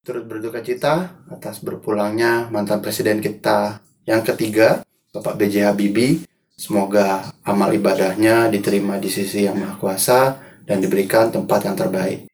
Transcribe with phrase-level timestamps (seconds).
[0.00, 4.80] turut berduka cita atas berpulangnya mantan presiden kita yang ketiga,
[5.12, 5.68] Bapak B.J.
[5.68, 6.24] Habibie.
[6.56, 10.20] Semoga amal ibadahnya diterima di sisi yang Maha Kuasa
[10.64, 12.29] dan diberikan tempat yang terbaik.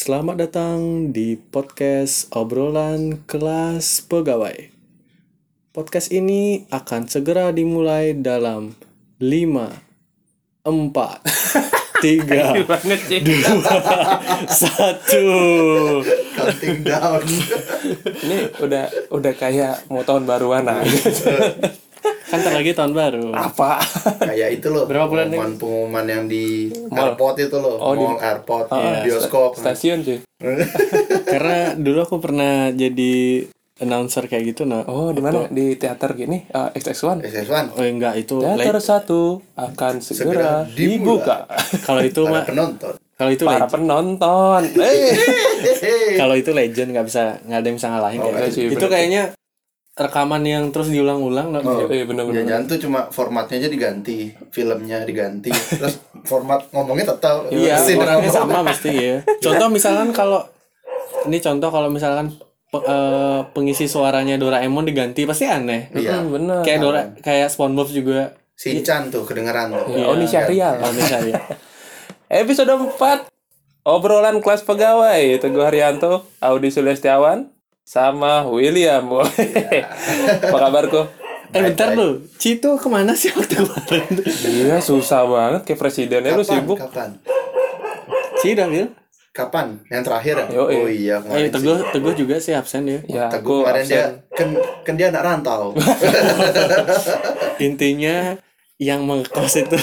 [0.00, 4.72] Selamat datang di podcast obrolan kelas pegawai.
[5.76, 8.72] Podcast ini akan segera dimulai dalam
[9.20, 9.28] 5,
[10.64, 15.92] 4, 3, banget sih 2, 1.
[16.40, 17.20] Counting down.
[18.24, 20.96] ini udah udah kayak mau tahun baruan aja
[22.30, 23.26] Kan ntar lagi tahun baru.
[23.32, 23.82] apa
[24.22, 24.84] Kayak itu loh.
[24.84, 25.36] Berapa bulan nih?
[25.36, 27.10] pengumuman-pengumuman yang di Mall.
[27.10, 27.74] airport itu loh.
[27.76, 29.50] Oh, di- Mall, airport, Ah, bioskop.
[29.52, 30.18] sta- stasiun cuy
[31.26, 33.44] Karena dulu aku pernah jadi
[33.76, 34.84] announcer kayak gitu nah.
[34.84, 37.66] oh di mana di teater gini uh, XX1 SS1.
[37.72, 39.20] Oh enggak itu teater le- satu
[39.54, 41.36] akan segera, Segera dibuka.
[41.88, 42.92] kalau itu mah penonton.
[43.14, 44.62] kalau itu para legend, penonton
[46.20, 48.70] kalau itu legend nggak bisa nggak ada yang bisa ngalahin Oh, kayak iya sih, gitu.
[48.70, 48.92] Itu bener.
[48.92, 49.22] kayaknya
[50.00, 51.60] rekaman yang terus diulang-ulang nah.
[51.60, 57.12] Oh, iya bener bener Jangan tuh cuma formatnya aja diganti, filmnya diganti, terus format ngomongnya
[57.12, 57.52] tetap.
[57.52, 58.24] Iya, apa.
[58.26, 59.16] sama mesti ya.
[59.44, 60.40] Contoh misalkan kalau
[61.28, 62.32] ini contoh kalau misalkan
[62.72, 65.92] pe- eh, pengisi suaranya Doraemon diganti pasti aneh.
[65.92, 66.16] Iya.
[66.16, 68.20] Hmm, bener Kayak Dora kayak SpongeBob juga.
[68.56, 69.84] Shinchan tuh kedengeran tuh.
[69.90, 71.40] Ya, oh ini syarial Oh, misalnya.
[72.28, 73.28] episode 4
[73.82, 77.48] obrolan kelas pegawai Teguh Haryanto Audi Sulestiawan
[77.90, 79.02] sama William
[80.46, 81.02] apa kabarku
[81.50, 84.06] Eh bentar lu, Cito ke mana sih waktu kemarin?
[84.46, 87.18] Iya susah banget kayak presidennya lu sibuk Kapan?
[88.38, 88.86] Cida Bil.
[89.34, 89.82] Kapan?
[89.90, 90.46] Yang terakhir ya?
[90.54, 90.94] Yo, oh eh.
[90.94, 91.50] iya Eh kemarin.
[91.50, 93.02] Teguh Teguh juga sih absen ya.
[93.10, 94.48] ya Teguh kemarin dia absen kan
[94.86, 95.74] kan dia anak rantau.
[97.66, 98.38] Intinya
[98.80, 99.76] yang mengkos itu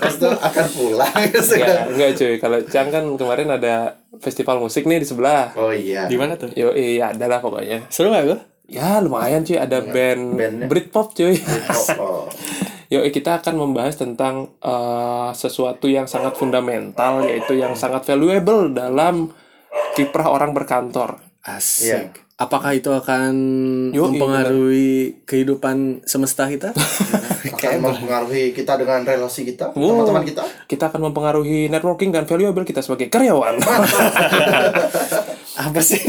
[0.00, 2.34] Terus tuh akan pulang Enggak, enggak cuy.
[2.40, 5.52] Kalau Cang kan kemarin ada festival musik nih di sebelah.
[5.52, 6.08] Oh iya.
[6.08, 6.48] di mana tuh?
[6.56, 7.84] Yo, iya ada lah pokoknya.
[7.92, 8.38] Seru gak gua?
[8.64, 10.66] Ya lumayan cuy, ada band bandnya.
[10.66, 11.36] Britpop cuy.
[11.36, 12.24] Oh, oh.
[12.92, 19.28] Yo, kita akan membahas tentang eh, sesuatu yang sangat fundamental, yaitu yang sangat valuable dalam
[19.92, 21.20] kiprah orang berkantor.
[21.44, 22.16] Asik.
[22.16, 22.23] Iya.
[22.34, 23.32] Apakah itu akan
[23.94, 26.74] Yo, mempengaruhi kehidupan semesta kita?
[27.54, 30.02] akan mempengaruhi kita dengan relasi kita, Wow.
[30.02, 30.42] teman-teman kita.
[30.66, 33.62] Kita akan mempengaruhi networking dan valuable kita sebagai karyawan.
[35.54, 36.02] Apa sih?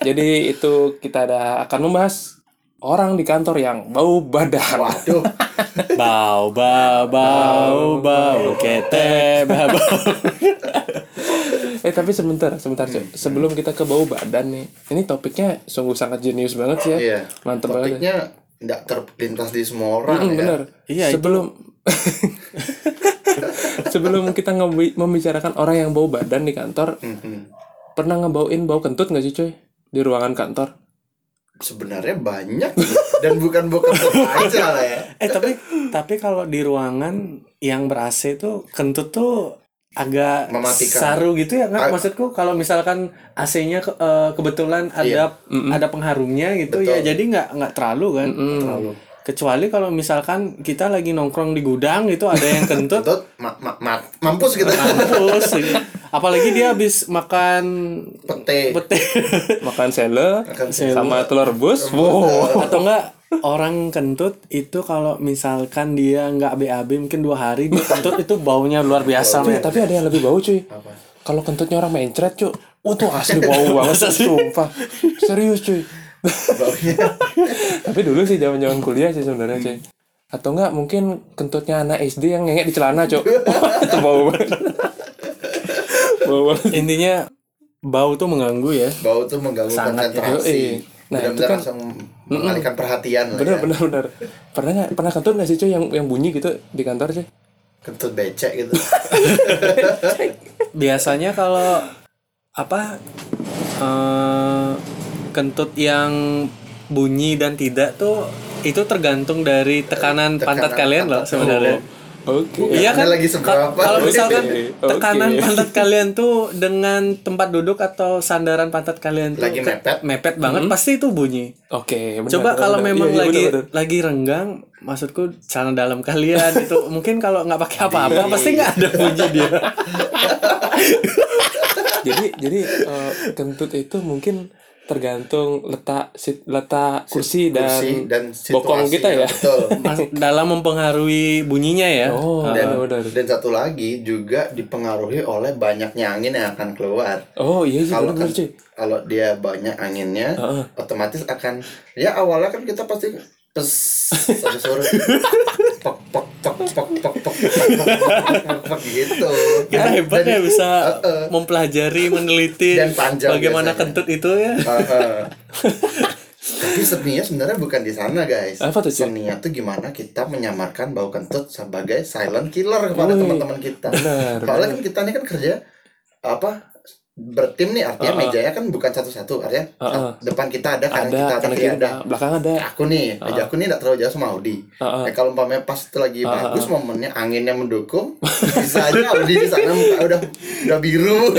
[0.00, 2.40] Jadi itu kita ada akan membahas
[2.80, 4.80] orang di kantor yang bau badan.
[4.80, 5.20] Waduh,
[6.00, 9.96] bau bau bau bau kete bau bau.
[11.80, 13.04] Eh tapi sebentar, sebentar cuy.
[13.10, 16.98] Sebelum kita ke bau badan nih, ini topiknya sungguh sangat jenius banget sih ya.
[16.98, 17.20] iya.
[17.42, 17.96] Mantep banget.
[17.96, 18.14] Topiknya
[18.56, 20.36] tidak terlintas di semua orang Mm, ya.
[20.36, 20.60] bener.
[20.86, 21.44] Iya, itu- Sebelum
[23.90, 24.52] sebelum kita
[24.94, 27.48] membicarakan orang yang bau badan di kantor, Mhm.
[27.92, 29.50] pernah ngebauin bau kentut nggak sih cuy
[29.86, 30.76] di ruangan kantor?
[31.56, 32.72] Sebenarnya banyak
[33.18, 33.92] dan bukan bukan
[34.40, 34.98] aja lah ya.
[35.18, 35.50] Eh tapi
[35.90, 37.16] tapi kalau di ruangan
[37.58, 39.59] yang ber AC tuh kentut tuh
[39.92, 41.00] agak Mematikan.
[41.02, 45.34] saru gitu ya nggak maksudku kalau misalkan AC-nya ke- eh, kebetulan ada
[45.68, 48.90] ada pengharumnya gitu ya jadi nggak nggak terlalu kan Terlalu.
[49.20, 53.74] kecuali kalau misalkan kita lagi nongkrong di gudang gitu ada yang kentut Kentut ma ma
[53.78, 54.70] ma- mampus gitu.
[54.70, 55.74] mampus gitu.
[56.08, 57.62] apalagi dia habis makan
[58.22, 58.70] Pete.
[58.70, 58.98] pete
[59.60, 61.90] Makan sele Makan sama telur rebus.
[61.90, 62.62] Wow.
[62.62, 63.10] atau enggak
[63.40, 68.82] orang kentut itu kalau misalkan dia nggak BAB mungkin dua hari dia kentut itu baunya
[68.82, 70.66] luar biasa Cuy, tapi ada yang lebih bau cuy.
[70.66, 70.90] Apa?
[71.22, 72.50] Kalau kentutnya orang mencret cuy.
[72.82, 74.68] Oh tuh asli bau banget sumpah.
[75.22, 75.86] Serius cuy.
[77.86, 79.76] Tapi dulu sih zaman-zaman kuliah sih sebenarnya cuy.
[80.30, 81.02] Atau enggak mungkin
[81.34, 83.22] kentutnya anak SD yang ngengek di celana cuy.
[83.86, 84.48] Itu bau banget.
[86.26, 86.70] bau banget.
[86.72, 87.14] intinya
[87.80, 90.84] bau tuh mengganggu ya Bau tuh mengganggu Sangat, konsentrasi.
[91.10, 91.80] Nah, itu kan- langsung
[92.30, 93.60] mengalihkan perhatian lah Bener ya.
[93.60, 94.04] bener bener.
[94.54, 97.26] Pernah nggak pernah kentut nggak sih cuy yang yang bunyi gitu di kantor cuy?
[97.82, 98.72] Kentut becek gitu.
[100.82, 101.82] biasanya kalau
[102.54, 103.02] apa
[103.82, 104.70] eh,
[105.34, 106.46] kentut yang
[106.90, 108.26] bunyi dan tidak tuh
[108.60, 111.80] itu tergantung dari tekanan, Tekanan pantat kalian loh sebenarnya
[112.32, 112.60] Oke.
[112.70, 113.06] Iya kan?
[113.06, 113.70] Lagi seberapa?
[113.70, 114.44] Ka- Kalau misalkan
[114.78, 119.98] tekanan pantat kalian tuh dengan tempat duduk atau sandaran pantat kalian tuh Lagi mepet.
[120.00, 121.50] mepet banget pasti itu bunyi.
[121.68, 123.64] Oke, benar, Coba kalau memang Iya, iya, lagi benar, benar.
[123.72, 124.48] lagi renggang,
[124.80, 129.50] maksudku celana dalam kalian itu mungkin kalau nggak pakai apa-apa pasti nggak ada bunyi dia.
[132.00, 134.48] jadi jadi eh, kentut itu mungkin
[134.90, 139.28] tergantung letak sit- letak kursi, Kursi dan bokong situasi kita yang ya.
[139.30, 139.60] Betul.
[139.86, 142.08] Mas- dalam mempengaruhi bunyinya ya.
[142.10, 143.06] Oh, dan, benar.
[143.06, 147.22] dan satu lagi juga dipengaruhi oleh banyaknya angin yang akan keluar.
[147.38, 150.64] Oh iya sih Kalau benar kan, kalau dia banyak anginnya, Heeh.
[150.74, 151.62] otomatis akan
[151.94, 153.14] ya awalnya kan kita pasti
[153.50, 153.70] pes
[154.46, 154.82] ada suara
[155.80, 157.36] tok tok tok tok tok tok
[158.68, 159.28] tok gitu.
[159.72, 160.68] Kita eh, hebat ya bisa
[161.32, 164.54] mempelajari meneliti dan panjang bagaimana kentut itu ya.
[166.60, 168.60] Tapi seninya sebenarnya bukan di sana guys.
[168.60, 173.92] Apa tuh seninya tuh gimana kita menyamarkan bau kentut sebagai silent killer kepada teman-teman kita.
[174.40, 175.54] Soalnya kan kita ini kan kerja
[176.20, 176.69] apa
[177.20, 178.26] bertim nih artinya Heeh.
[178.26, 180.10] mejanya kan bukan satu-satu artinya Heeh.
[180.24, 181.90] depan kita ada kanan Ada, kita ada kiri kita, ada.
[182.02, 182.52] belakang ada.
[182.66, 184.56] Aku nih, meja aku nih tidak terlalu jauh sama Audi.
[184.74, 185.02] Heeh.
[185.04, 186.32] Nah, kalau umpamanya pas itu lagi Heeh.
[186.32, 188.16] bagus momennya anginnya mendukung,
[188.56, 189.70] bisa aja Audi di sana
[190.00, 190.20] udah
[190.64, 191.20] udah biru.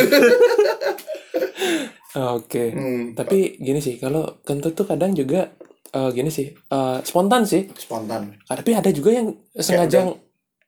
[2.12, 2.64] Oke.
[2.72, 5.48] Hmm, Tapi gini sih, kalau kentut tuh kadang juga
[5.90, 7.72] eh, gini sih, eh, spontan sih.
[7.74, 8.36] spontan.
[8.44, 10.12] Tapi ada juga yang sengaja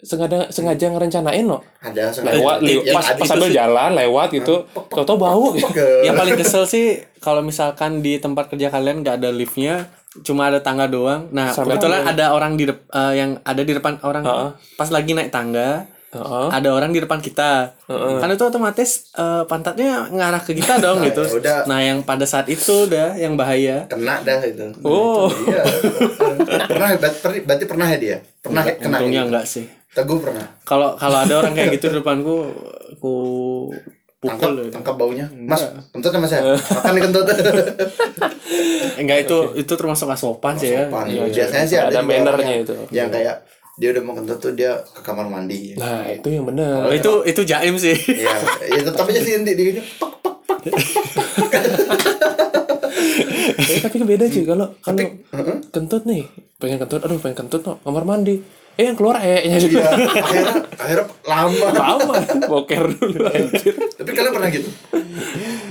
[0.04, 1.64] sengaja sengaja ngerencanain loh.
[1.80, 2.36] Ada sengaja.
[2.36, 3.56] Lewat li- Ya, pas, pas sambil sih.
[3.56, 4.56] jalan lewat gitu,
[4.90, 5.72] tau-tau bau gitu.
[6.06, 6.86] Yang paling kesel sih
[7.18, 9.88] kalau misalkan di tempat kerja kalian nggak ada liftnya,
[10.20, 11.32] cuma ada tangga doang.
[11.32, 14.50] Nah kebetulan ada orang di dep- eh, yang ada di depan orang Heeh.
[14.76, 15.88] pas lagi naik tangga.
[16.13, 16.48] Heeh.
[16.48, 21.06] Ada orang di depan kita, kan itu otomatis eh, pantatnya ngarah ke kita dong Nah,
[21.10, 21.24] gitu.
[21.24, 21.57] ya udah.
[21.65, 23.86] Nah yang pada saat itu udah yang bahaya.
[23.86, 24.69] kena dah itu.
[24.80, 25.25] Oh.
[25.44, 25.65] Iya.
[26.69, 28.18] pernah ber- per- berarti pernah ya dia?
[28.39, 28.95] Pernah kena.
[28.95, 29.30] Untungnya gitu?
[29.30, 29.65] enggak sih.
[29.92, 30.45] Teguh pernah.
[30.62, 32.50] Kalau kalau ada orang kayak gitu di depanku,
[32.94, 33.13] aku
[34.24, 34.71] Tangkap, pukul.
[34.71, 35.25] tangkap baunya.
[35.36, 35.60] Mas,
[35.92, 36.56] kentut sama saya.
[36.56, 37.25] Makan nih kentut.
[38.95, 40.88] Enggak itu itu termasuk asopan sih ya.
[40.88, 41.06] Sopan.
[41.10, 42.74] Iya, Biasanya sih ada ada, mannernya itu.
[42.89, 43.36] Yang kayak
[43.74, 45.74] dia udah mau kentut tuh dia ke kamar mandi.
[45.74, 46.86] Nah, itu yang benar.
[46.86, 47.98] Oh, itu itu jaim sih.
[47.98, 48.34] Iya,
[48.70, 50.58] ya tetap aja sih di di pak pak pak.
[53.64, 55.02] Eh, tapi kan beda sih kalau kalau
[55.74, 56.30] kentut nih,
[56.62, 58.38] pengen kentut, aduh pengen kentut no, kamar mandi.
[58.74, 59.86] Eh yang keluar eh-nya juga.
[59.86, 61.68] Iya, akhirnya akhirnya lama.
[61.78, 62.16] Lama,
[62.50, 63.74] boker dulu anjir.
[64.02, 64.70] Tapi kalian pernah gitu?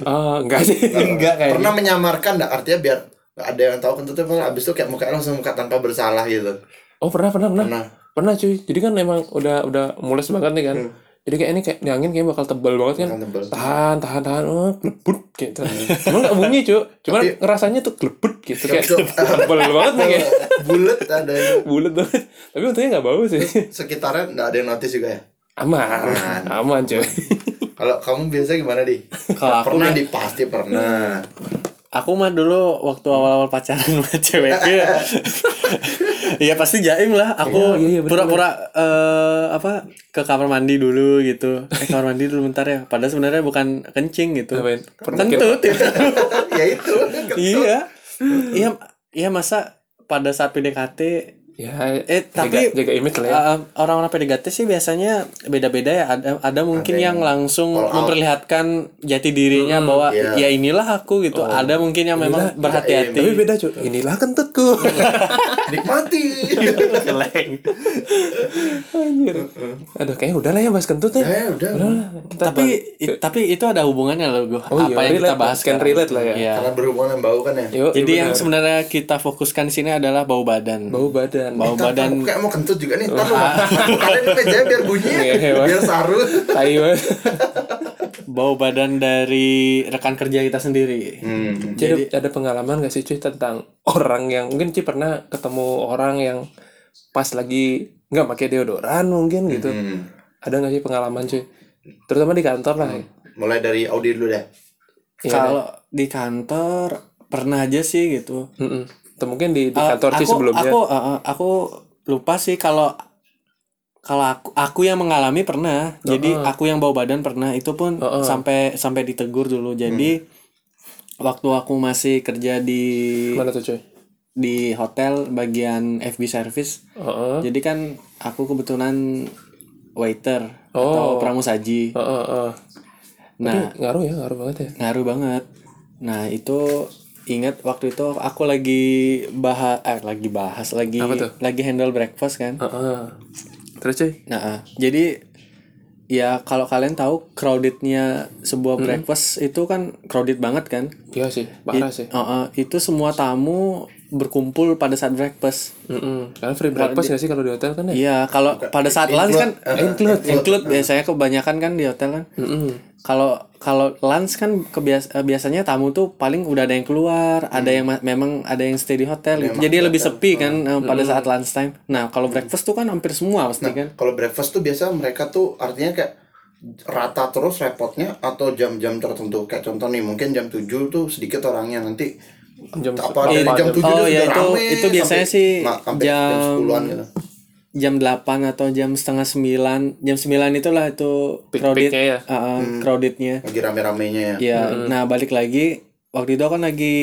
[0.07, 0.79] Ah, enggak sih.
[0.91, 2.99] Enggak kayak Pernah menyamarkan enggak artinya biar
[3.43, 6.63] ada yang tahu kentutnya pernah abis itu kayak muka langsung muka tanpa bersalah gitu.
[7.03, 7.67] Oh, pernah, pernah, pernah.
[7.67, 7.85] Pernah.
[8.13, 8.55] Pernah cuy.
[8.63, 10.77] Jadi kan emang udah udah mules banget nih kan.
[11.23, 13.09] Jadi kayak ini kayak di angin kayak bakal tebal banget kan.
[13.19, 13.43] Tebal.
[13.47, 14.45] Tahan, tahan, tahan.
[14.47, 15.63] Oh, glebut gitu.
[16.07, 16.83] Cuma nggak bunyi cuy.
[17.03, 18.87] Cuman Tapi- ngerasanya tuh glebut gitu kayak
[19.43, 20.29] tebal banget nih kayak
[20.69, 22.23] Bulat ada yang bulat banget.
[22.55, 23.43] Tapi untungnya nggak bau sih.
[23.71, 25.21] sekitarnya nggak ada yang notice juga ya.
[25.59, 26.11] Aman,
[26.49, 27.03] aman cuy.
[27.79, 28.97] Kalau kamu biasa gimana di?
[29.35, 31.19] Kalau aku pernah di pasti pernah.
[31.93, 34.87] Aku mah dulu waktu awal-awal pacaran sama ceweknya
[36.45, 37.35] Iya pasti jaim lah.
[37.37, 41.67] Aku Iya, iya, pura-pura eh, apa ke kamar mandi dulu gitu.
[41.69, 42.85] Eh kamar mandi dulu bentar ya.
[42.87, 44.61] Padahal sebenarnya bukan kencing gitu?
[45.01, 45.85] Kentut itu
[46.61, 46.95] ya itu.
[47.37, 47.79] Iya.
[48.55, 48.69] Iya
[49.13, 51.01] Iya masa pada saat PDKT
[51.63, 51.71] Ya,
[52.03, 53.39] Eh, tapi- jaga, jaga image lah ya.
[53.53, 55.13] eh, orang-orang PDKT sih biasanya
[55.45, 58.65] beda-beda ya ada ada mungkin Ada yang yang langsung memperlihatkan
[58.99, 60.35] jati dirinya bahwa iya.
[60.35, 63.71] ya inilah aku gitu ada mungkin yang memang berhati-hati Tapi beda cuy.
[63.85, 64.75] Inilah kentutku.
[65.73, 66.25] Nikmati.
[66.99, 67.51] Keleng.
[68.93, 69.37] Anjir.
[69.95, 71.23] Aduh, kayaknya udah lah ya bahas kentut ya.
[71.23, 71.71] Eh udah.
[72.27, 72.65] Kita tapi
[72.99, 75.87] i- tapi itu ada hubungannya loh gue Oh iya, apa yang kita bahas can sekarang.
[75.87, 76.35] relate lah ya.
[76.35, 76.55] Iya.
[76.57, 77.67] Karena berhubungan dengan bau kan ya.
[77.71, 78.39] Yuk, jadi iya yang benar.
[78.39, 81.52] sebenarnya kita fokuskan di sini adalah bau badan bau badan.
[81.55, 83.09] Bau Ntar, badan kayak mau kentut juga nih.
[83.09, 83.37] Ntar lu
[83.97, 85.53] kalian di meja biar bunyi, Iya, iya.
[85.65, 86.29] biar sarut.
[86.47, 86.73] Tai
[88.27, 91.77] bau badan dari rekan kerja kita sendiri Hmm.
[91.77, 96.39] Jadi ada pengalaman gak sih cuy tentang orang yang mungkin cuy pernah ketemu orang yang
[97.13, 99.69] pas lagi nggak pakai deodoran mungkin gitu.
[99.69, 100.09] Hmm.
[100.41, 101.43] Ada gak sih pengalaman cuy?
[102.09, 102.89] Terutama di kantor lah.
[102.95, 103.03] ya.
[103.37, 104.45] Mulai dari Audi dulu deh.
[105.23, 106.89] Iya, kalau di kantor
[107.31, 108.85] pernah aja sih gitu Mm-mm.
[109.23, 110.63] Atau mungkin di, di Eh, kantor cuy aku, sebelumnya.
[110.67, 111.49] Aku eh, aku
[112.05, 112.91] lupa sih kalau
[114.03, 115.95] kalau aku aku yang mengalami pernah.
[116.03, 118.27] Jadi aku yang bawa badan pernah itu pun Heeh.
[118.27, 119.79] sampai sampai ditegur dulu.
[119.79, 120.27] Jadi
[121.17, 122.83] waktu aku masih kerja di
[123.33, 123.79] Mana tuh cuy?
[124.33, 126.83] di hotel bagian FB service.
[126.99, 127.47] Heeh.
[127.47, 127.79] Jadi kan
[128.19, 129.31] aku kebetulan
[129.95, 130.83] waiter Oh.
[130.83, 131.95] atau pramusaji.
[131.95, 132.51] Heeh.
[133.39, 134.71] Nah, Tapi ngaruh ya, ngaruh banget ya.
[134.81, 135.45] ngaruh banget.
[136.03, 136.91] Nah, itu
[137.27, 138.85] ingat waktu itu aku lagi
[139.31, 140.99] bahas eh lagi bahas lagi
[141.39, 142.59] lagi handle breakfast kan.
[142.59, 143.01] Heeh.
[143.79, 144.13] Terus cuy.
[144.31, 145.23] Nah, jadi
[146.11, 150.85] ya kalau kalian tahu crowdednya sebuah breakfast itu kan crowded banget kan?
[151.15, 152.07] Iya sih, parah sih.
[152.11, 155.73] Uh, uh, itu semua tamu berkumpul pada saat breakfast.
[155.89, 156.37] Mm-mm.
[156.37, 157.95] Karena free breakfast nggak sih kalau di hotel kan ya?
[157.97, 162.25] Iya, kalau pada saat lunch kan eh, include, include biasanya kebanyakan kan di hotel kan.
[162.37, 162.93] Mm-mm.
[163.03, 167.71] Kalau kalau lunch kan kebias eh, biasanya tamu tuh paling udah ada yang keluar, ada
[167.73, 169.57] yang ma- memang ada yang stay di hotel gitu.
[169.65, 171.73] Jadi lebih sepi kan eh, pada saat lunch time.
[171.89, 173.97] Nah, kalau breakfast tuh kan hampir semua pasti kan.
[173.97, 176.13] Kalau breakfast tuh biasa mereka tuh artinya kayak
[176.87, 180.63] rata terus repotnya atau jam-jam tertentu kayak contoh nih mungkin jam 7
[180.95, 182.15] tuh sedikit orangnya nanti
[182.75, 185.51] Jam apa dari jam jam- 7 Oh, tuh ya, itu- rame itu biasanya sampai- sih
[185.61, 187.05] nah, sampai jam- jam 10-an gitu.
[187.73, 191.11] Jam 8 atau jam setengah 9 Jam 9 itulah itu
[191.51, 192.19] crowded Peak-peaknya ya?
[192.23, 194.37] uh, uh, Crowdednya lagi rame-ramenya ya.
[194.39, 196.97] Ya, nah balik lagi Waktu itu aku kan lagi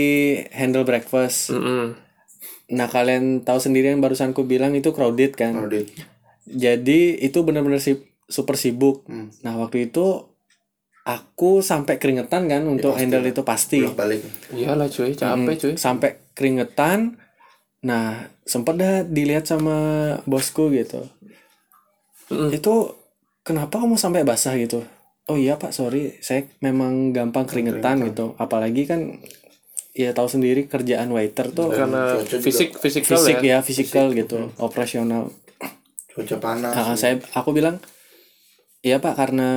[0.51, 1.97] handle breakfast Mm-mm.
[2.69, 5.89] Nah kalian tahu sendiri yang barusan ku bilang itu crowded kan di
[6.45, 9.33] Jadi itu benar-benar si, super sibuk Hmm.
[9.39, 10.28] Nah waktu itu
[11.09, 13.79] Aku sampai keringetan kan untuk pasti handle itu pasti.
[13.81, 14.21] Balik
[14.53, 15.73] Iyalah cuy, capek cuy.
[15.73, 17.17] Sampai keringetan.
[17.81, 19.77] Nah sempet dah dilihat sama
[20.29, 21.09] bosku gitu.
[22.29, 22.53] Mm-mm.
[22.53, 22.93] itu
[23.41, 24.85] kenapa kamu sampai basah gitu?
[25.25, 25.73] Oh iya pak.
[25.73, 26.21] Sorry.
[26.21, 28.37] Saya memang gampang keringetan gitu.
[28.37, 29.17] Apalagi kan
[29.97, 33.57] ya tahu sendiri kerjaan waiter tuh Karena fisik fisikal fisik ya.
[33.57, 34.53] ya fisikal gitu.
[34.61, 35.33] Operasional.
[36.13, 37.81] Cuaca panas Ah, saya aku bilang
[38.79, 39.49] iya pak karena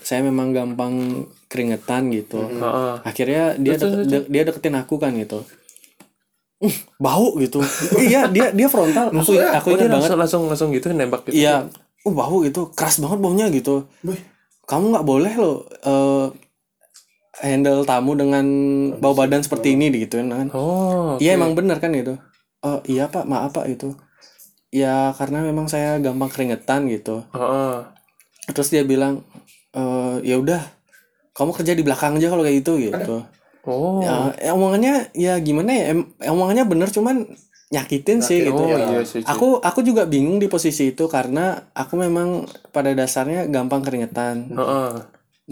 [0.00, 2.94] saya memang gampang keringetan gitu Heeh.
[3.02, 5.42] akhirnya dia dek- de- dia deketin aku kan gitu
[6.62, 7.58] "Uh, bau gitu
[8.08, 11.42] iya dia dia frontal aku Maksudnya, aku ingat banget langsung langsung gitu nembak gitu.
[11.42, 11.66] Iya,
[12.06, 13.90] oh bau gitu, keras banget baunya gitu.
[14.62, 16.26] Kamu nggak boleh loh eh,
[17.42, 18.46] handle tamu dengan
[19.02, 20.46] bau badan seperti ini gitu kan.
[20.54, 21.18] Oh.
[21.18, 22.14] Iya emang bener kan gitu.
[22.62, 23.98] Oh iya pak, maaf pak itu.
[24.70, 27.26] Ya karena memang saya gampang keringetan gitu.
[27.34, 28.01] Heeh.
[28.50, 29.22] Terus dia bilang,
[29.76, 30.62] eh ya udah,
[31.36, 33.22] kamu kerja di belakang aja kalau kayak gitu gitu.
[33.62, 34.02] Oh.
[34.02, 35.84] Ya, ya, omongannya ya gimana ya?
[35.94, 37.30] Em, omongannya bener cuman
[37.72, 38.58] nyakitin sih gitu.
[38.58, 38.98] Oh ya.
[38.98, 39.22] iya sih.
[39.22, 39.30] cuy.
[39.30, 42.44] Aku aku juga bingung di posisi itu karena aku memang
[42.74, 44.50] pada dasarnya gampang keringetan.
[44.50, 44.90] Heeh.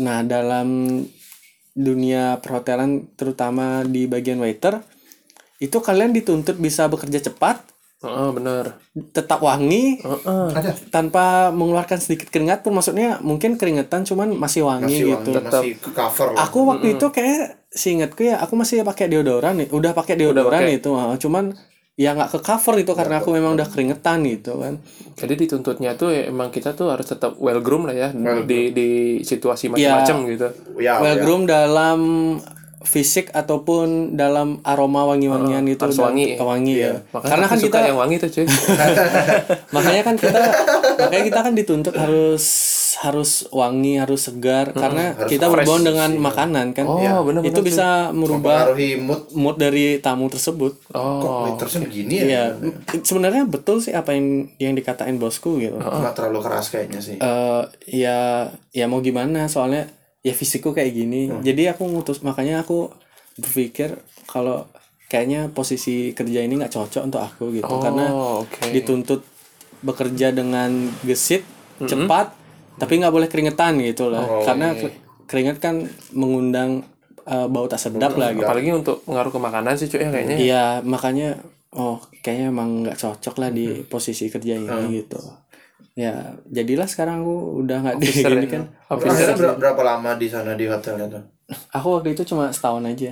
[0.03, 1.01] Nah, dalam
[1.73, 4.83] dunia perhotelan terutama di bagian waiter
[5.63, 7.63] itu kalian dituntut bisa bekerja cepat,
[8.01, 8.81] Heeh, bener.
[9.13, 10.47] tetap wangi Heeh.
[10.57, 15.31] ada tanpa mengeluarkan sedikit keringat pun maksudnya mungkin keringetan cuman masih wangi masih gitu.
[15.37, 19.61] wangi, masih ke cover lah Aku waktu itu kayak seingatku ya aku masih pakai deodoran
[19.61, 20.81] nih, udah pakai deodoran pakai.
[20.81, 21.53] itu, ah, cuman
[22.01, 24.81] ya nggak ke cover itu karena aku memang udah keringetan gitu kan.
[25.21, 28.09] Jadi dituntutnya tuh ya, emang kita tuh harus tetap well groom lah ya
[28.43, 28.89] di di
[29.21, 30.49] situasi macam-macam gitu.
[30.81, 31.21] ya, well ya.
[31.21, 31.99] groom dalam
[32.81, 36.35] fisik ataupun dalam aroma wangi-wangian itu harus dan- wangi.
[36.35, 36.97] wangi ya.
[37.11, 38.47] Makanya Karena aku kan suka kita yang wangi tuh cuy.
[39.77, 40.41] makanya kan kita
[40.99, 42.45] makanya kita kan dituntut harus
[42.99, 46.85] harus wangi, harus segar karena harus kita berhubungan dengan makanan kan.
[46.85, 50.73] Oh, bener-bener itu bisa merubah mood mood dari tamu tersebut.
[50.83, 51.47] kok Oh.
[51.47, 52.45] waitersnya begini ya Iya,
[52.99, 55.77] sebenarnya betul sih apa yang yang dikatain bosku gitu.
[55.77, 58.19] nggak terlalu keras kayaknya sih eh ya
[58.71, 59.87] ya mau gimana soalnya
[60.21, 61.33] ya fisikku kayak gini.
[61.41, 62.93] Jadi aku ngutus makanya aku
[63.37, 63.97] berpikir
[64.27, 64.69] kalau
[65.07, 67.73] kayaknya posisi kerja ini nggak cocok untuk aku gitu.
[67.81, 68.71] Karena Oh, oke.
[68.71, 69.25] dituntut
[69.81, 70.71] bekerja dengan
[71.03, 71.43] gesit
[71.81, 72.37] cepat
[72.77, 74.93] tapi nggak boleh keringetan gitu lah Oh, karena ke-
[75.25, 76.85] keringet kan mengundang
[77.23, 78.45] eh, bau tak sedap lah gitu.
[78.45, 80.37] Apalagi untuk pengaruh ke makanan sih cuy ya kayaknya.
[80.37, 81.41] iya makanya
[81.73, 85.21] oh kayaknya emang nggak cocok lah di posisi kerja ini gitu
[85.93, 86.13] ya
[86.45, 88.47] jadilah sekarang aku udah nggak di ya.
[88.47, 91.25] kan berapa, berapa lama di sana di hotelnya tuh
[91.73, 93.11] Aku waktu itu cuma setahun aja.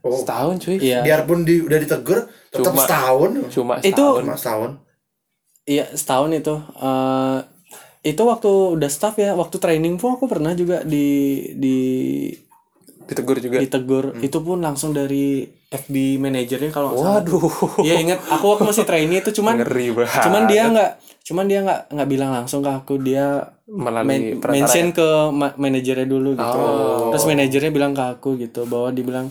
[0.00, 0.78] oh Setahun cuy.
[0.78, 1.02] Iya.
[1.02, 2.18] biarpun di, udah ditegur
[2.48, 4.22] tetap Cuma- setahun Cuma Itu- setahun.
[4.22, 4.70] cuma setahun
[5.62, 6.54] Iya, setahun itu.
[6.58, 7.38] Eh
[8.04, 11.06] itu waktu udah staff ya, waktu training pun aku pernah juga di
[11.54, 11.78] di
[13.04, 13.56] ditegur juga.
[13.58, 14.04] ditegur.
[14.18, 16.94] Itu pun langsung dari FB manajernya kalau.
[16.94, 17.80] Waduh.
[17.80, 20.22] Iya ingat, aku waktu masih trainee itu cuman Ngeri banget.
[20.22, 20.90] cuman dia nggak
[21.22, 23.26] cuman dia nggak nggak bilang langsung ke aku dia
[23.64, 24.94] melalui men- perantara mention ya?
[24.94, 26.58] ke ma- manajernya dulu gitu.
[26.58, 27.10] Oh.
[27.10, 29.26] Terus manajernya bilang ke aku gitu bahwa dibilang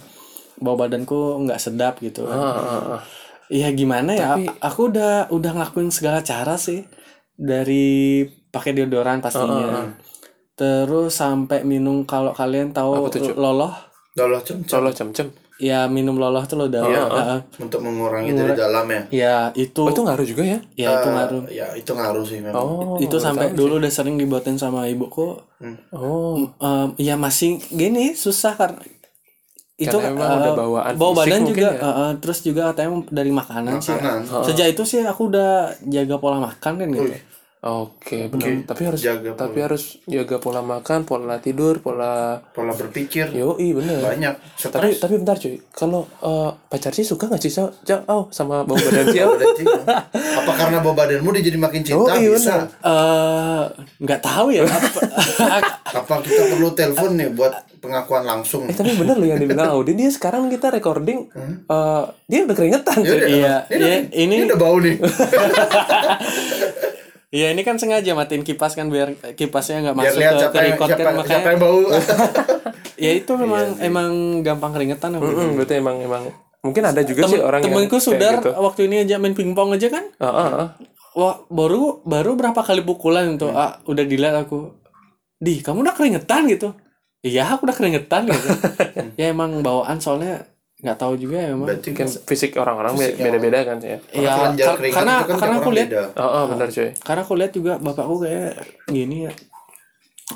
[0.58, 2.26] bahwa badanku nggak sedap gitu.
[2.26, 3.02] Ah, ah, ah.
[3.48, 4.28] Iya gimana ya?
[4.34, 6.88] Tapi- Aku udah udah ngelakuin segala cara sih
[7.34, 9.92] dari pakai deodoran pastinya.
[10.62, 13.36] Terus sampai minum kalau kalian tahu Apa tuh, Cuk?
[13.36, 13.74] loloh,
[14.12, 15.28] Dolo cem cem Solo cem-cem.
[15.58, 16.82] ya minum loloh tuh lo udah.
[16.84, 17.02] Iya.
[17.08, 17.40] Heeh.
[17.60, 20.60] untuk mengurangi dari dalam ya Ya itu, Oh, itu ngaruh juga ya?
[20.76, 21.44] ya itu Eh, ngaruh.
[21.50, 22.98] ya itu ngaruh sih memang Oh.
[22.98, 25.38] itu baru sampai tahu dulu udah sering dibuatin sama ibuku.
[25.58, 25.76] sih.
[25.92, 26.46] Oh.
[26.60, 28.82] Em, ya masih gini susah karena
[29.76, 31.80] itu Karena memang udah eh, bawaan fisik badan mungkin juga ya.
[31.80, 34.44] eh, eh, terus juga katanya dari makanan, sih Makanan.
[34.44, 35.52] sejak itu sih aku udah
[35.84, 37.10] jaga pola makan kan gitu
[37.62, 38.66] Oke, benar.
[38.66, 44.02] Tapi harus Jaga tapi harus jaga pola makan, pola tidur, pola Pola berpikir Yoi bener.
[44.02, 44.34] banyak.
[44.58, 44.98] Tapi Stres.
[44.98, 47.54] tapi bentar cuy, kalau eh, pacar sih suka nggak sih
[48.08, 49.22] oh, sama bau badan sih?
[49.22, 49.38] oh?
[50.10, 52.02] Apa karena bawa badanmu dia jadi makin cinta?
[52.02, 52.66] Oh, iya, Bisa.
[52.66, 53.64] eh
[54.00, 55.06] nggak tahu ya apa-
[56.02, 58.66] Apa kita perlu telepon nih buat pengakuan langsung?
[58.66, 61.30] Eh tapi bener loh yang dibilang Audi dia sekarang kita recording
[61.68, 63.14] eh, dia udah keringetan Ya cuy.
[63.14, 64.98] udah, Iya, ini, iya, ini, ini- udah bau nih.
[67.32, 70.52] Iya ini kan sengaja matiin kipas kan biar kipasnya nggak Biar masuk lihat ke, siapa
[70.52, 71.80] ke yang, record siapa, kan makanya siapa yang bau.
[73.04, 74.10] ya itu memang Iya emang
[74.42, 76.24] gampang keringetan apa Mm-mm, berarti emang emang
[76.62, 78.52] mungkin ada juga sih orang yang temenku kayak sudar gitu.
[78.54, 80.68] waktu ini aja main pingpong aja kan Ah, ah, ah.
[81.14, 83.58] wah baru baru berapa kali pukulan tuh Hmm.
[83.58, 84.76] ah udah dilihat aku
[85.36, 86.76] di kamu udah keringetan gitu
[87.22, 88.48] iya aku udah keringetan gitu
[89.20, 90.51] ya emang bawaan soalnya
[90.82, 93.98] nggak tahu juga ya emang Berarti Mungkin fisik orang-orang be- beda-beda kan ya.
[94.12, 95.90] ya kar- keringat karena itu kan karena aku lihat.
[96.16, 96.90] Oh, oh benar cuy.
[96.98, 98.52] karena aku lihat juga bapakku kayak
[98.88, 99.34] gini ya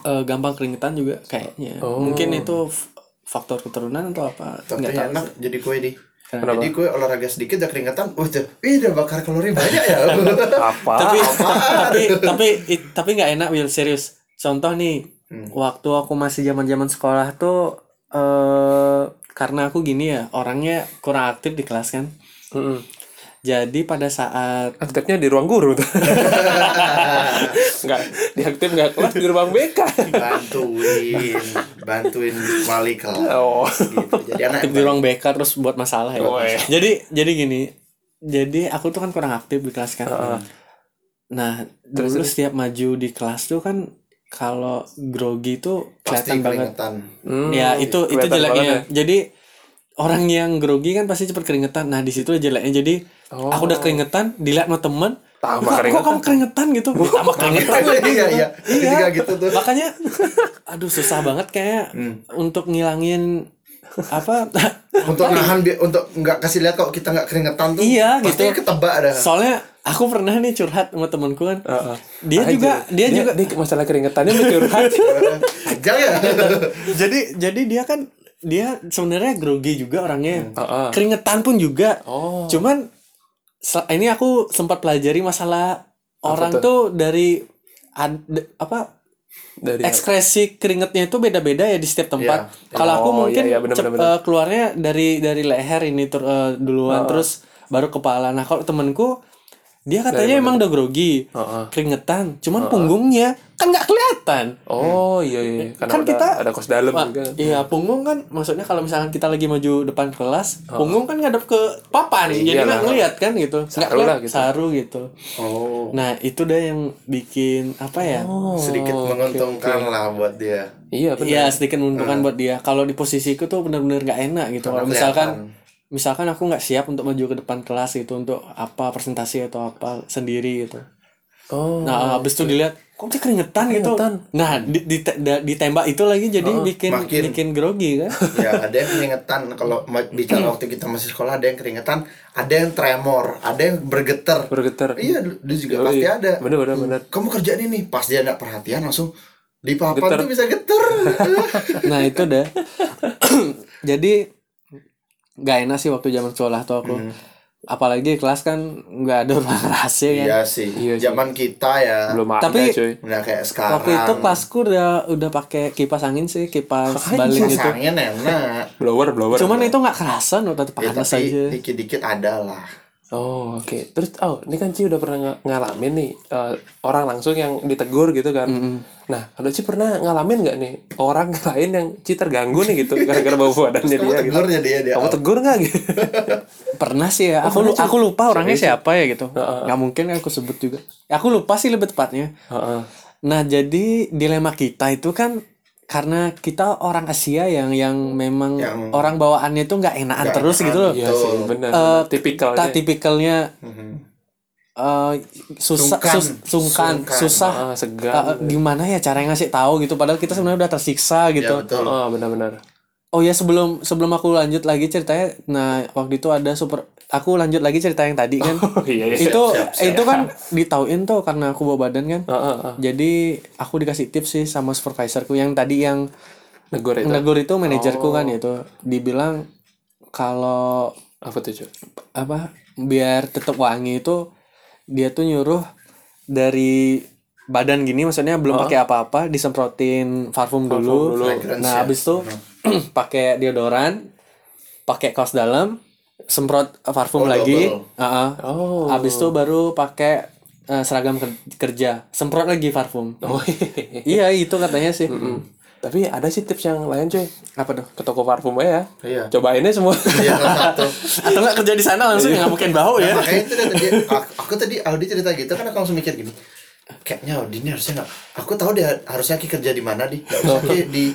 [0.02, 1.98] eh, gampang keringetan juga kayaknya Oh.
[2.00, 2.70] mungkin itu
[3.24, 5.92] faktor keturunan atau apa Tapi nggak tahu enak jadi kue di.
[6.26, 6.58] Kenapa?
[6.58, 9.98] Jadi kue olahraga sedikit udah keringetan, udah, ih udah bakar kalori banyak ya.
[10.72, 10.94] Apa?
[11.02, 11.20] tapi
[11.88, 12.48] tapi tapi
[12.92, 15.50] tapi nggak enak Will serius contoh nih Hmm.
[15.50, 19.04] waktu aku masih zaman zaman sekolah tuh eh
[19.36, 22.08] karena aku gini ya orangnya kurang aktif di kelas kan
[22.56, 22.80] Mm-mm.
[23.44, 25.86] jadi pada saat Aktifnya di ruang guru tuh.
[27.86, 28.02] Enggak,
[28.34, 29.80] di aktif enggak kelas di ruang BK.
[30.10, 31.38] bantuin,
[31.80, 32.34] bantuin
[32.66, 33.30] wali kelas.
[33.30, 33.70] Oh.
[33.70, 34.34] Gitu.
[34.34, 36.58] Jadi anak aktif di ruang BK terus buat masalah ya Oh, iya.
[36.66, 37.62] jadi jadi gini
[38.18, 40.08] jadi aku tuh kan kurang aktif di kelas kan
[41.26, 43.90] nah dulu setiap maju di kelas tuh kan
[44.28, 45.62] kalau grogi
[46.02, 46.94] pasti kelihatan banget keringetan.
[47.22, 48.78] Hmm, ya itu itu kelihatan jeleknya ya.
[48.88, 49.18] jadi
[49.96, 52.96] orang yang grogi kan pasti cepet keringetan nah di situ jeleknya jadi
[53.28, 53.50] Oh.
[53.50, 57.82] aku udah keringetan dilihat sama temen Tambah "Kok- kok keringetan." kamu keringetan gitu tambah keringetan
[57.82, 58.48] lagi Iya, iya.
[58.64, 59.50] Itu juga gitu tuh.
[59.52, 59.88] makanya
[60.64, 62.22] aduh susah banget kayak Hmm.
[62.32, 63.50] untuk ngilangin
[64.06, 64.50] apa
[65.06, 67.82] Untuk nahan bi- untuk nggak kasih lihat kalau kita nggak keringetan tuh.
[67.82, 68.56] Iya, pasti gitu.
[68.58, 69.12] ketebak ada.
[69.12, 71.98] soalnya aku pernah nih curhat sama temenku kan Heeh.
[72.24, 72.50] dia Aja.
[72.50, 74.92] juga dia juga dia masalah keringetannya mau curhat.
[75.76, 76.12] Aja ya.
[77.00, 78.08] jadi jadi dia kan
[78.40, 80.88] dia sebenarnya grogi juga orangnya Heeh.
[80.90, 82.48] keringetan pun juga Oh.
[82.48, 82.88] cuman
[83.88, 85.90] ini aku sempat pelajari masalah
[86.22, 86.62] orang tuh?
[86.62, 87.42] tuh dari
[87.92, 88.95] ad- apa
[89.56, 92.52] Dari ekspresi keringetnya itu beda-beda ya di setiap tempat.
[92.52, 92.76] Iya.
[92.76, 94.12] Kalau aku Oh, mungkin iya, iya, bener, cep- bener, bener.
[94.12, 97.30] eh, keluarnya dari dari leher ini tur- eh, duluan terus
[97.68, 98.30] baru kepala.
[98.30, 99.24] Nah kalau temenku
[99.82, 101.64] dia katanya emang udah grogi, Heeh.
[101.70, 104.46] keringetan, cuman punggungnya kan nggak kelihatan.
[104.66, 107.24] Oh iya iya karena Kan udah kita- ada kos dalam juga.
[107.36, 111.60] iya punggung kan maksudnya kalau misalkan kita lagi maju depan kelas, punggung kan ngadep ke
[111.88, 112.68] papan, jadi Iyalah.
[112.68, 114.34] nggak ngeliat kan gitu, nggak kelihatan gitu.
[114.34, 115.02] saru gitu.
[115.38, 115.88] Oh.
[115.92, 118.22] Nah itu dah yang bikin apa ya?
[118.24, 119.88] Oh, sedikit menguntungkan oke.
[119.88, 120.68] lah buat dia.
[120.92, 121.28] Iya benar.
[121.28, 122.60] Iya sedikit menguntungkan buat dia.
[122.60, 124.68] Kalau di posisiku tuh bener-bener nggak enak gitu.
[124.70, 125.56] Kalau misalkan
[125.88, 130.04] misalkan aku nggak siap untuk maju ke depan kelas gitu untuk apa presentasi atau apa
[130.08, 130.84] sendiri gitu.
[131.54, 131.86] Oh.
[131.86, 133.92] Nah habis itu dilihat kok dia keringetan, gitu.
[134.32, 135.04] Nah di, di,
[135.44, 137.22] ditembak itu lagi jadi bikin makin.
[137.28, 138.08] bikin grogi kan.
[138.48, 142.72] ya ada yang keringetan kalau bicara waktu kita masih sekolah ada yang keringetan ada yang
[142.72, 144.96] tremor ada yang bergetar bergetar.
[144.96, 146.16] iya dulu juga Oh, pasti iya.
[146.16, 147.00] ada Bener bener bener.
[147.06, 149.12] kamu kerjain ini pas dia nggak perhatian langsung
[149.60, 150.18] di papan Getar.
[150.18, 150.84] tuh bisa getar
[151.92, 152.46] Nah itu dah.
[153.90, 154.14] jadi
[155.36, 156.96] nggak enak sih waktu zaman sekolah tuh aku.
[157.66, 160.26] Apalagi kelas kan nggak ada ruang rahasia kan.
[160.26, 161.04] iya sih Iya sih.
[161.04, 162.92] zaman kita ya Belum ada Tapi- cuy.
[162.98, 167.58] nggak kayak sekarang Waktu itu kelasku udah udah pakai kipas angin sih, kipas balik gitu.
[167.58, 169.36] Pasangnya enak Blower blower.
[169.36, 171.44] Cuman itu nggak kerasa loh, tetap ya panas tapi aja.
[171.52, 172.64] dikit-dikit ada lah
[173.08, 173.94] Oh oke.
[173.94, 178.10] Terus oh ini kan Ci udah pernah ng- ngalamin nih eh, orang langsung yang ditegur
[178.12, 178.50] gitu kan.
[179.06, 183.36] Nah kalau Ci pernah ngalamin nggak nih orang lain yang Ci terganggu nih gitu gara-gara
[183.36, 184.16] bau badannya dia gitu.
[184.26, 185.78] tegurnya dia dia Kamu tegur nggak gitu?
[186.82, 187.46] Pernah sih ya.
[187.46, 189.30] Aku lu- aku lupa orangnya siapa ya gitu.
[189.30, 190.82] Nggak mungkin aku sebut juga.
[191.08, 192.34] Aku lupa sih lebih tepatnya.
[192.50, 192.80] Heeh.
[193.22, 195.46] Nah jadi dilema kita itu kan
[195.86, 200.58] karena kita orang Asia yang yang memang Yang- orang bawaannya itu nggak enakan Nggak terus
[200.58, 200.94] enakan, gitu loh.
[200.94, 201.72] Iya sih benar.
[201.72, 202.58] Eh, Tipikalnya.
[202.58, 203.90] Tak tipikalnya Mhm.
[204.76, 205.14] eh,
[205.56, 206.14] susah Sungkan.
[206.14, 207.18] sus- sungkan, Sungkan.
[207.18, 207.54] susah.
[207.64, 208.12] Ah, segan.
[208.12, 211.54] Eh, gimana ya cara ngasih tahu gitu padahal kita sebenarnya udah tersiksa ya gitu.
[211.62, 212.60] betul Oh benar-benar.
[213.10, 217.62] Oh ya sebelum sebelum aku lanjut lagi ceritanya, nah waktu itu ada super, aku lanjut
[217.62, 218.58] lagi cerita yang tadi kan.
[218.80, 219.18] Oh iya iya.
[219.18, 219.88] itu siap, siap.
[219.94, 220.20] itu kan
[220.54, 222.22] ditauin tuh karena aku bawa badan kan.
[222.26, 222.76] Heeh, heeh.
[222.82, 223.12] Jadi
[223.58, 226.10] aku dikasih tips sih sama supervisorku yang tadi yang
[226.74, 227.08] Negor itu.
[227.08, 229.46] Negur itu manajerku kan itu dibilang
[230.10, 230.92] kalau
[231.22, 231.54] Apa tuh,
[232.14, 234.30] apa biar tetap wangi itu
[234.86, 235.66] dia tuh nyuruh
[236.30, 237.02] dari
[237.50, 241.18] badan gini maksudnya belum pakai apa-apa disemprotin parfum dulu.
[241.18, 241.78] Fragrance Nah, ya.
[241.82, 242.16] habis itu
[242.98, 244.10] pakai deodoran,
[244.86, 245.82] pakai kaos dalam,
[246.22, 247.68] semprot parfum Oh, lagi.
[247.68, 247.84] double.
[247.96, 248.30] Heeh.
[248.42, 248.88] Oh.
[248.88, 250.26] Habis itu baru pakai
[250.66, 253.20] eh, seragam ker- kerja, semprot lagi parfum.
[253.22, 253.42] Oh,
[254.04, 255.12] iya, itu katanya sih.
[255.76, 257.30] Tapi ada sih tips yang lain, cuy.
[257.54, 257.86] Apa tuh?
[257.94, 258.84] Ke toko parfum aja ya.
[259.06, 259.24] Iya.
[259.30, 259.94] Cobainnya semua.
[259.94, 260.34] Iya.
[260.74, 260.90] Atau
[261.38, 263.14] enggak kerja di sana langsung nggak mungkin bau ya?
[263.14, 266.34] Makanya itu tadi aku, aku tadi Audi cerita gitu kan aku langsung mikir gini.
[266.86, 268.10] Kayaknya Audi ini harusnya nggak.
[268.36, 270.22] Aku tahu dia harusnya Ki kerja di mana di.
[270.22, 271.14] Nggak usah Ki di, di-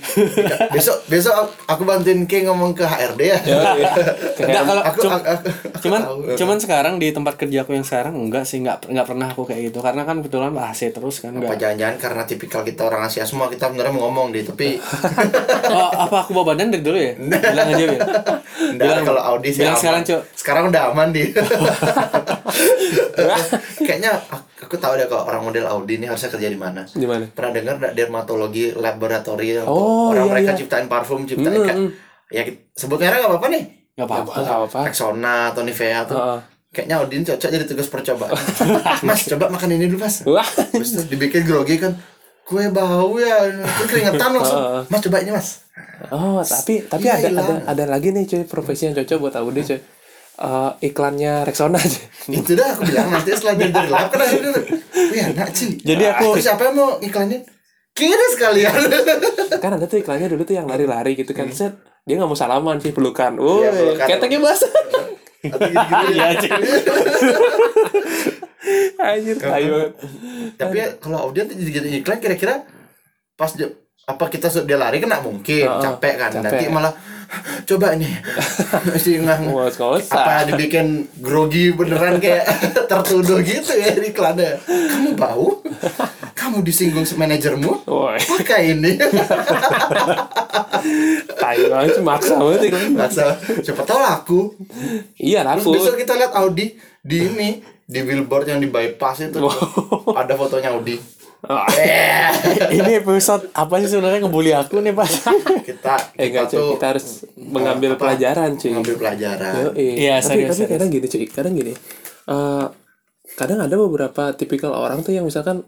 [0.68, 3.38] besok besok aku- aku bantuin Ki ngomong ke HRD ya.
[3.38, 6.18] Enggak kalau aku, cum- aku, aku, aku cuman tahu.
[6.34, 9.78] cuman sekarang di tempat kerjaku yang sekarang enggak sih enggak enggak pernah aku kayak gitu
[9.78, 13.46] karena kan kebetulan AC terus kan apa enggak jangan-jangan karena tipikal kita orang Asia semua
[13.46, 14.74] kita sebenarnya mau ngomong deh tapi
[15.70, 17.94] oh, apa aku bawa badan dari dulu ya bilang aja Bil
[18.74, 20.02] enggak kalau Audi sih bilang aman.
[20.02, 20.02] sekarang,
[20.34, 21.22] sekarang udah aman di
[23.80, 26.82] kayaknya aku, aku tahu deh kalau orang model Audi ini harusnya kerja di mana.
[26.84, 27.24] Di mana?
[27.26, 30.58] pernah dengar nggak dermatologi laboratory untuk Oh, orang iya, mereka iya.
[30.58, 31.78] ciptain parfum ciptain kayak
[32.28, 33.62] ya kita- sebut merek nggak apa-apa nih?
[33.92, 34.78] Enggak apa-apa Enggak apa-apa.
[34.86, 36.16] Rexona atau Nivea tuh.
[36.16, 36.40] Heeh.
[36.70, 38.30] kayaknya Audi ini cocok jadi tugas percobaan.
[39.02, 40.22] Mas coba makan ini dulu mas.
[40.22, 40.46] Wah.
[40.70, 41.98] Terus dibikin grogi kan
[42.42, 43.42] kue bau ya.
[43.74, 44.86] Kue keringetan langsung.
[44.86, 45.66] Mas coba ini mas.
[46.08, 49.60] Oh, tapi tapi Iya, ada ada ada lagi nih cuy profesi yang cocok buat Audi
[49.64, 49.80] cuy.
[50.40, 52.00] Eh, iklannya Rexona aja.
[52.32, 54.56] itu dah aku bilang nanti setelah dari lab kan akhirnya
[55.12, 57.44] wih enak sih Jadi aku- terus siapa yang mau iklanin
[57.90, 58.72] kira sekalian
[59.62, 62.80] kan ada tuh iklannya dulu tuh yang lari-lari gitu kan set dia nggak mau salaman
[62.80, 63.36] sih pelukan.
[63.36, 64.06] Iya, pelukan.
[64.08, 64.72] keteknya basah.
[64.72, 65.04] Atau.
[66.08, 66.24] Iya.
[68.98, 69.92] Anjir, ayo.
[70.54, 72.64] tapi ya, kalau Audi nanti jadi iklan kira-kira
[73.34, 73.68] pas dia
[74.04, 76.44] apa kita dia lari kan nggak mungkin Heeh, capek kan capek.
[76.44, 76.92] nanti malah
[77.66, 78.10] coba nih
[78.98, 79.18] si
[79.70, 80.02] sekolah.
[80.10, 82.46] apa dibikin grogi beneran kayak
[82.90, 84.10] tertuduh gitu ya di
[84.66, 85.62] kamu bau?
[86.34, 87.86] Kamu disinggung manajermu?
[87.86, 88.98] Pakai ini.
[91.36, 92.96] Tai banget sih, maksa banget iklan.
[92.96, 94.40] Masa, siapa tahu laku.
[95.20, 95.72] Iya, terus laku.
[95.76, 99.38] besok kita lihat Audi di ini di billboard yang di bypass itu.
[100.10, 101.19] Ada fotonya Audi
[102.76, 106.68] ini episode apa sih sebenarnya ngebully aku nih pas kita Eh kita enggak cuy, tuh
[106.74, 108.70] kita harus mengambil apa, pelajaran cuy.
[108.70, 109.52] mengambil pelajaran.
[109.72, 110.70] Iya, tapi serius, tapi serius.
[110.70, 111.72] kadang gini cuy, kadang gini.
[112.26, 112.66] Eh
[113.32, 115.64] kadang ada beberapa tipikal orang tuh yang misalkan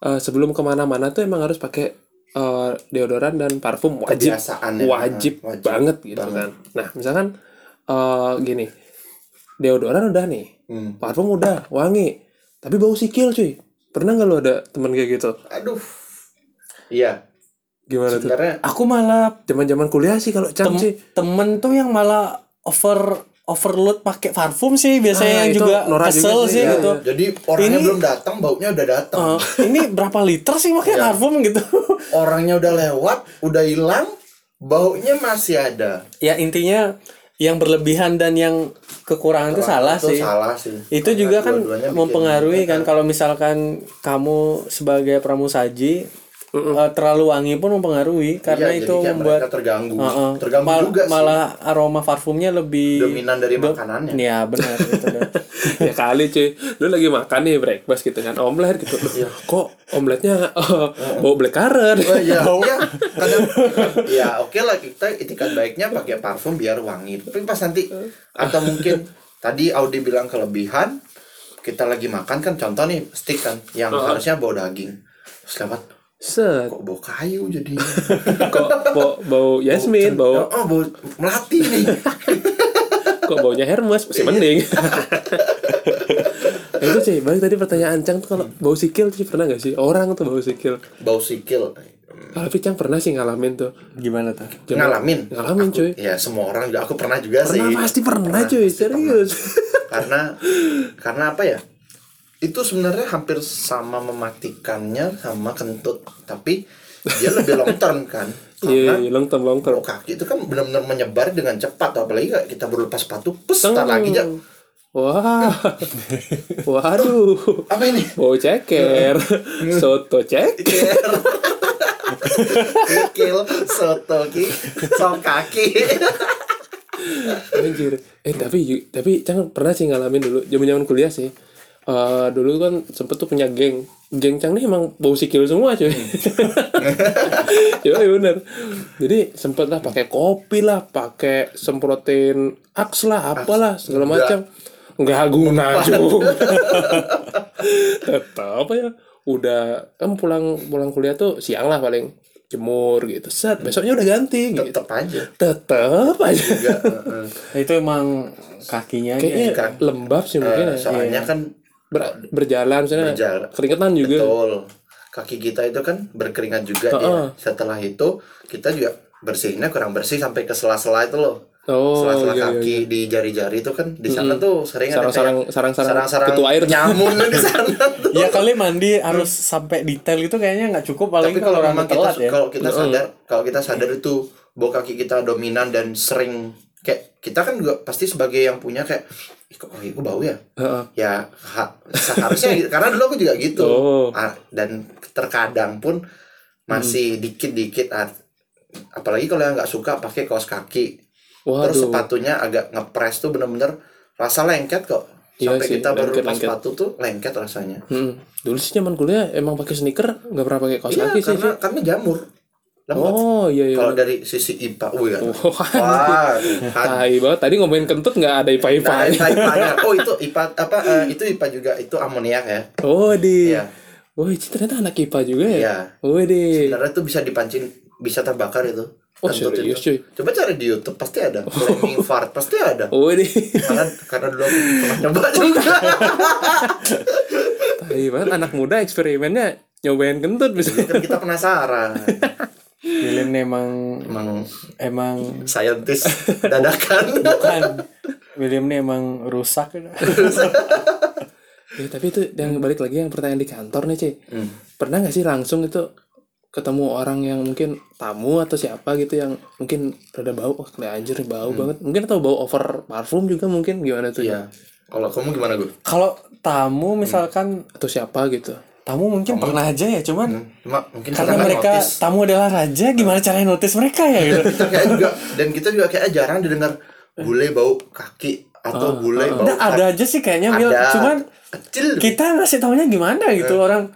[0.00, 1.96] eh, sebelum ke mana-mana tuh emang harus pakai
[2.30, 4.86] eh, deodoran dan parfum wajib, Kebiasaan ya.
[4.86, 6.34] wajib, Wajib banget gitu banget.
[6.36, 6.50] kan.
[6.74, 7.26] Nah misalkan
[7.84, 8.66] eh gini,
[9.56, 10.96] deodoran udah nih, Hmm.
[10.96, 12.20] parfum udah wangi,
[12.56, 13.56] tapi bau sikil cuy.
[13.94, 15.30] Pernah nggak lo ada temen kayak gitu?
[15.48, 15.78] aduh
[16.88, 17.30] iya
[17.84, 18.26] Gimana tuh?
[18.26, 20.92] sebenarnya aku malah Zaman-zaman kuliah sih kalau cam tem- sih.
[21.12, 26.06] temen tuh yang malah over overload pakai parfum sih Ah, biasanya yang itu juga juga
[26.08, 27.02] kesel sih, sih iya, gitu iya.
[27.04, 31.02] jadi orangnya Ini- belum datang baunya udah datang Eh, ini berapa liter sih pakai Iya.
[31.04, 31.60] parfum gitu
[32.16, 34.06] orangnya udah lewat udah hilang
[34.56, 36.96] baunya masih ada ya intinya
[37.36, 38.72] yang berlebihan dan yang
[39.04, 40.18] kekurangan itu salah itu sih.
[40.18, 40.76] salah sih.
[40.88, 41.54] Itu Karena juga kan
[41.92, 42.80] mempengaruhi mereka- kan.
[42.82, 43.56] kalau misalkan
[44.00, 46.08] kamu sebagai pramusaji
[46.54, 49.96] eh, terlalu wangi pun mempengaruhi karena Iya, itu membuat terganggu.
[49.96, 50.30] Heeh.
[50.38, 51.10] terganggu Mal- juga sih.
[51.10, 54.14] malah aroma parfumnya lebih dominan dari makanannya.
[54.14, 55.22] Ya benar itu dah.
[55.86, 56.48] ya kali cuy.
[56.78, 58.94] Lu lagi makan nih breakfast gitu kan omelet gitu.
[58.96, 60.88] Loh, kok omeletnya eh,
[61.18, 62.76] bau blackcurrant Oh iya, iya.
[62.94, 63.42] Kadang,
[64.06, 67.18] ya oke lah kita itikat baiknya pakai parfum biar wangi.
[67.20, 67.90] Tapi pas nanti
[68.32, 69.02] atau mungkin
[69.38, 71.02] tadi Audi bilang kelebihan,
[71.58, 75.02] kita lagi makan kan contoh nih stick kan yang harusnya bau daging.
[75.42, 75.80] Terus lewat
[76.24, 76.72] set.
[76.72, 77.76] Kok bau kayu jadi.
[78.54, 80.80] kok bau, bau Yasmin bau Oh, bau
[81.20, 81.84] melati nih.
[83.28, 84.08] kok baunya Hermes?
[84.08, 84.64] Masih mending.
[86.84, 89.72] Itu sih balik tadi pertanyaan Cang tuh kalau bau sikil sih pernah gak sih?
[89.74, 90.80] Orang tuh bau sikil.
[91.00, 91.76] Bau sikil.
[92.34, 93.70] tapi Cang pernah sih ngalamin tuh.
[93.94, 94.48] Gimana tuh?
[94.66, 95.30] Ngalamin.
[95.30, 95.90] ngalamin Aku- cuy.
[95.94, 97.76] Ya semua orang juga aku pernah juga pernah sih.
[97.76, 98.66] pasti pernah cuy.
[98.66, 99.30] serius.
[99.86, 100.34] Karena
[100.98, 101.58] karena apa ya
[102.42, 106.66] itu sebenarnya hampir sama mematikannya sama kentut tapi
[107.04, 108.28] dia lebih long term kan.
[108.64, 109.76] Iya karena iya, long term long term.
[109.76, 114.08] Kalau kaki itu kan benar-benar menyebar dengan cepat apalagi kita baru lepas sepatu tar lagi
[114.16, 114.24] aja
[114.96, 115.52] wah.
[116.72, 117.68] Waduh.
[117.68, 118.08] Apa ini?
[118.16, 119.20] Bau ceker.
[119.82, 121.12] Soto ceker.
[122.88, 124.44] Kikil soto ki
[124.96, 125.66] sok kaki.
[127.52, 128.00] Anjir.
[128.24, 131.28] Eh tapi tapi Cang pernah sih ngalamin dulu zaman zaman kuliah sih.
[131.84, 135.88] Eh dulu kan sempet tuh punya geng geng Cang nih emang bau sikil semua cuy.
[135.88, 136.08] Hmm.
[137.84, 138.40] Iya bener.
[138.96, 142.36] Jadi sempet lah pakai kopi lah, pakai semprotin
[142.72, 144.48] aks lah, apalah segala macam.
[144.94, 146.32] Nggak guna juga.
[148.00, 148.88] Tetap ya.
[149.24, 149.62] Udah
[149.94, 152.12] kan pulang pulang kuliah tuh siang lah paling
[152.46, 153.28] jemur gitu.
[153.28, 154.62] Set, besoknya udah ganti gitu.
[154.62, 156.44] tetep aja Tetep aja.
[156.46, 157.24] Enggak, heeh.
[157.26, 158.04] Nah, itu emang
[158.62, 159.70] kakinya aja Kayaknya kan.
[159.78, 160.78] lembab sih mungkin Eh, ya.
[160.78, 161.38] soalnya kan
[161.94, 163.48] Ber- berjalan misalnya Berjalan.
[163.50, 164.16] keringetan juga.
[164.18, 164.50] betul
[165.08, 167.26] kaki kita itu kan berkeringat juga dia Heeh.
[167.36, 172.44] setelah itu kita juga bersihnya kurang bersih sampai ke sela-sela itu loh Oh, sela-sela iya,
[172.44, 176.28] iya, kaki di jari-jari itu kan di sana tuh sering ada Sarang-sarang kayak sarang-sarang sarang-sarang
[176.28, 176.62] ketua air.
[176.66, 178.12] nyamun di sana tuh.
[178.12, 181.86] ya kali mandi harus sampai detail itu kayaknya nggak cukup paling tapi kalau orang memang
[181.86, 184.14] kita telat ya kalau kita sadar kalau kita sadar itu
[184.52, 189.08] bahwa kaki kita dominan dan sering kayak kita kan juga pasti sebagai yang punya kayak
[189.08, 190.82] "Ih, kok kaki bau ya Heeh.
[190.94, 191.12] ya
[191.48, 192.68] ha- seharusnya gitu.
[192.68, 194.08] karena dulu aku juga gitu Oh.
[194.10, 196.02] Ah, dan terkadang pun
[196.64, 198.08] masih dikit-dikit ah,
[198.92, 200.98] apalagi kalau yang nggak suka pakai kaos kaki
[201.44, 201.76] terus Waduh.
[201.84, 203.76] sepatunya agak ngepres tuh bener-bener
[204.14, 206.46] rasa lengket kok Iya sampai sih, kita baru lengket, lepas lengket.
[206.46, 208.12] sepatu tuh lengket rasanya Hmm.
[208.40, 211.26] Dulu sih zaman kuliah emang pakai sneaker nggak pernah pakai kaos iya kaki sih.
[211.32, 212.18] karena karena jamur
[212.84, 213.12] Lemot.
[213.12, 213.76] Oh iya iya.
[213.80, 216.36] kalau dari sisi IPA wih kan Wah, wah
[216.92, 217.38] tai banget.
[217.40, 218.94] Tadi ngomongin kentut nggak ada Nah, ipa-ipa.
[219.08, 219.70] IPA IPA-nya.
[219.80, 222.60] Oh, itu IPA apa eh, itu IPA juga itu amoniak ya.
[222.84, 223.50] oh di.
[223.50, 223.64] Iya.
[224.14, 225.58] Wah, itu ternyata anak IPA juga ya.
[225.58, 225.76] Iya.
[226.00, 226.68] Oh di.
[226.68, 227.64] Sebenarnya tuh bisa dipancing,
[227.98, 228.84] bisa terbakar itu.
[229.18, 229.84] Oh Kentut serius itu.
[229.88, 229.96] cuy.
[230.14, 231.40] Coba cari di YouTube pasti ada.
[231.42, 232.92] Flaming fart pasti ada.
[232.92, 233.24] Oh di.
[233.24, 235.74] Karena karena dulu aku pernah nyoba juga.
[237.80, 239.46] tai banget anak muda eksperimennya
[239.80, 240.76] nyobain kentut bisa.
[240.84, 241.90] kan kita penasaran.
[242.84, 243.68] William nih emang
[244.04, 244.28] Emang
[244.76, 245.16] emang
[245.48, 246.04] saintis
[246.52, 247.04] dadakan.
[247.24, 247.62] bukan
[248.36, 249.88] William nih emang rusak ya.
[251.74, 254.10] Ya, tapi itu yang balik lagi yang pertanyaan di kantor nih, Ci.
[254.30, 254.46] Hmm.
[254.78, 255.90] Pernah nggak sih langsung itu
[256.54, 261.18] ketemu orang yang mungkin tamu atau siapa gitu yang mungkin rada bau, oh kayak anjir
[261.26, 261.82] bau banget.
[261.82, 264.46] Mungkin atau bau over parfum juga mungkin gimana tuh ya?
[264.86, 265.74] Kalau kamu gimana gue?
[265.82, 268.54] Kalau tamu misalkan Atau siapa gitu.
[268.84, 270.28] Tamu mungkin pernah aja ya cuman
[270.60, 271.96] Cuma mungkin karena mereka notice.
[271.96, 274.40] tamu adalah raja gimana caranya notice mereka ya gitu.
[274.52, 276.72] kita kayak juga dan kita juga kayak jarang didengar
[277.14, 280.68] bule bau kaki atau bule bau Nah, ada aja sih kayaknya Mil.
[280.68, 280.92] Ada.
[280.92, 281.16] cuman
[281.50, 283.88] kecil kita ngasih taunya gimana gitu orang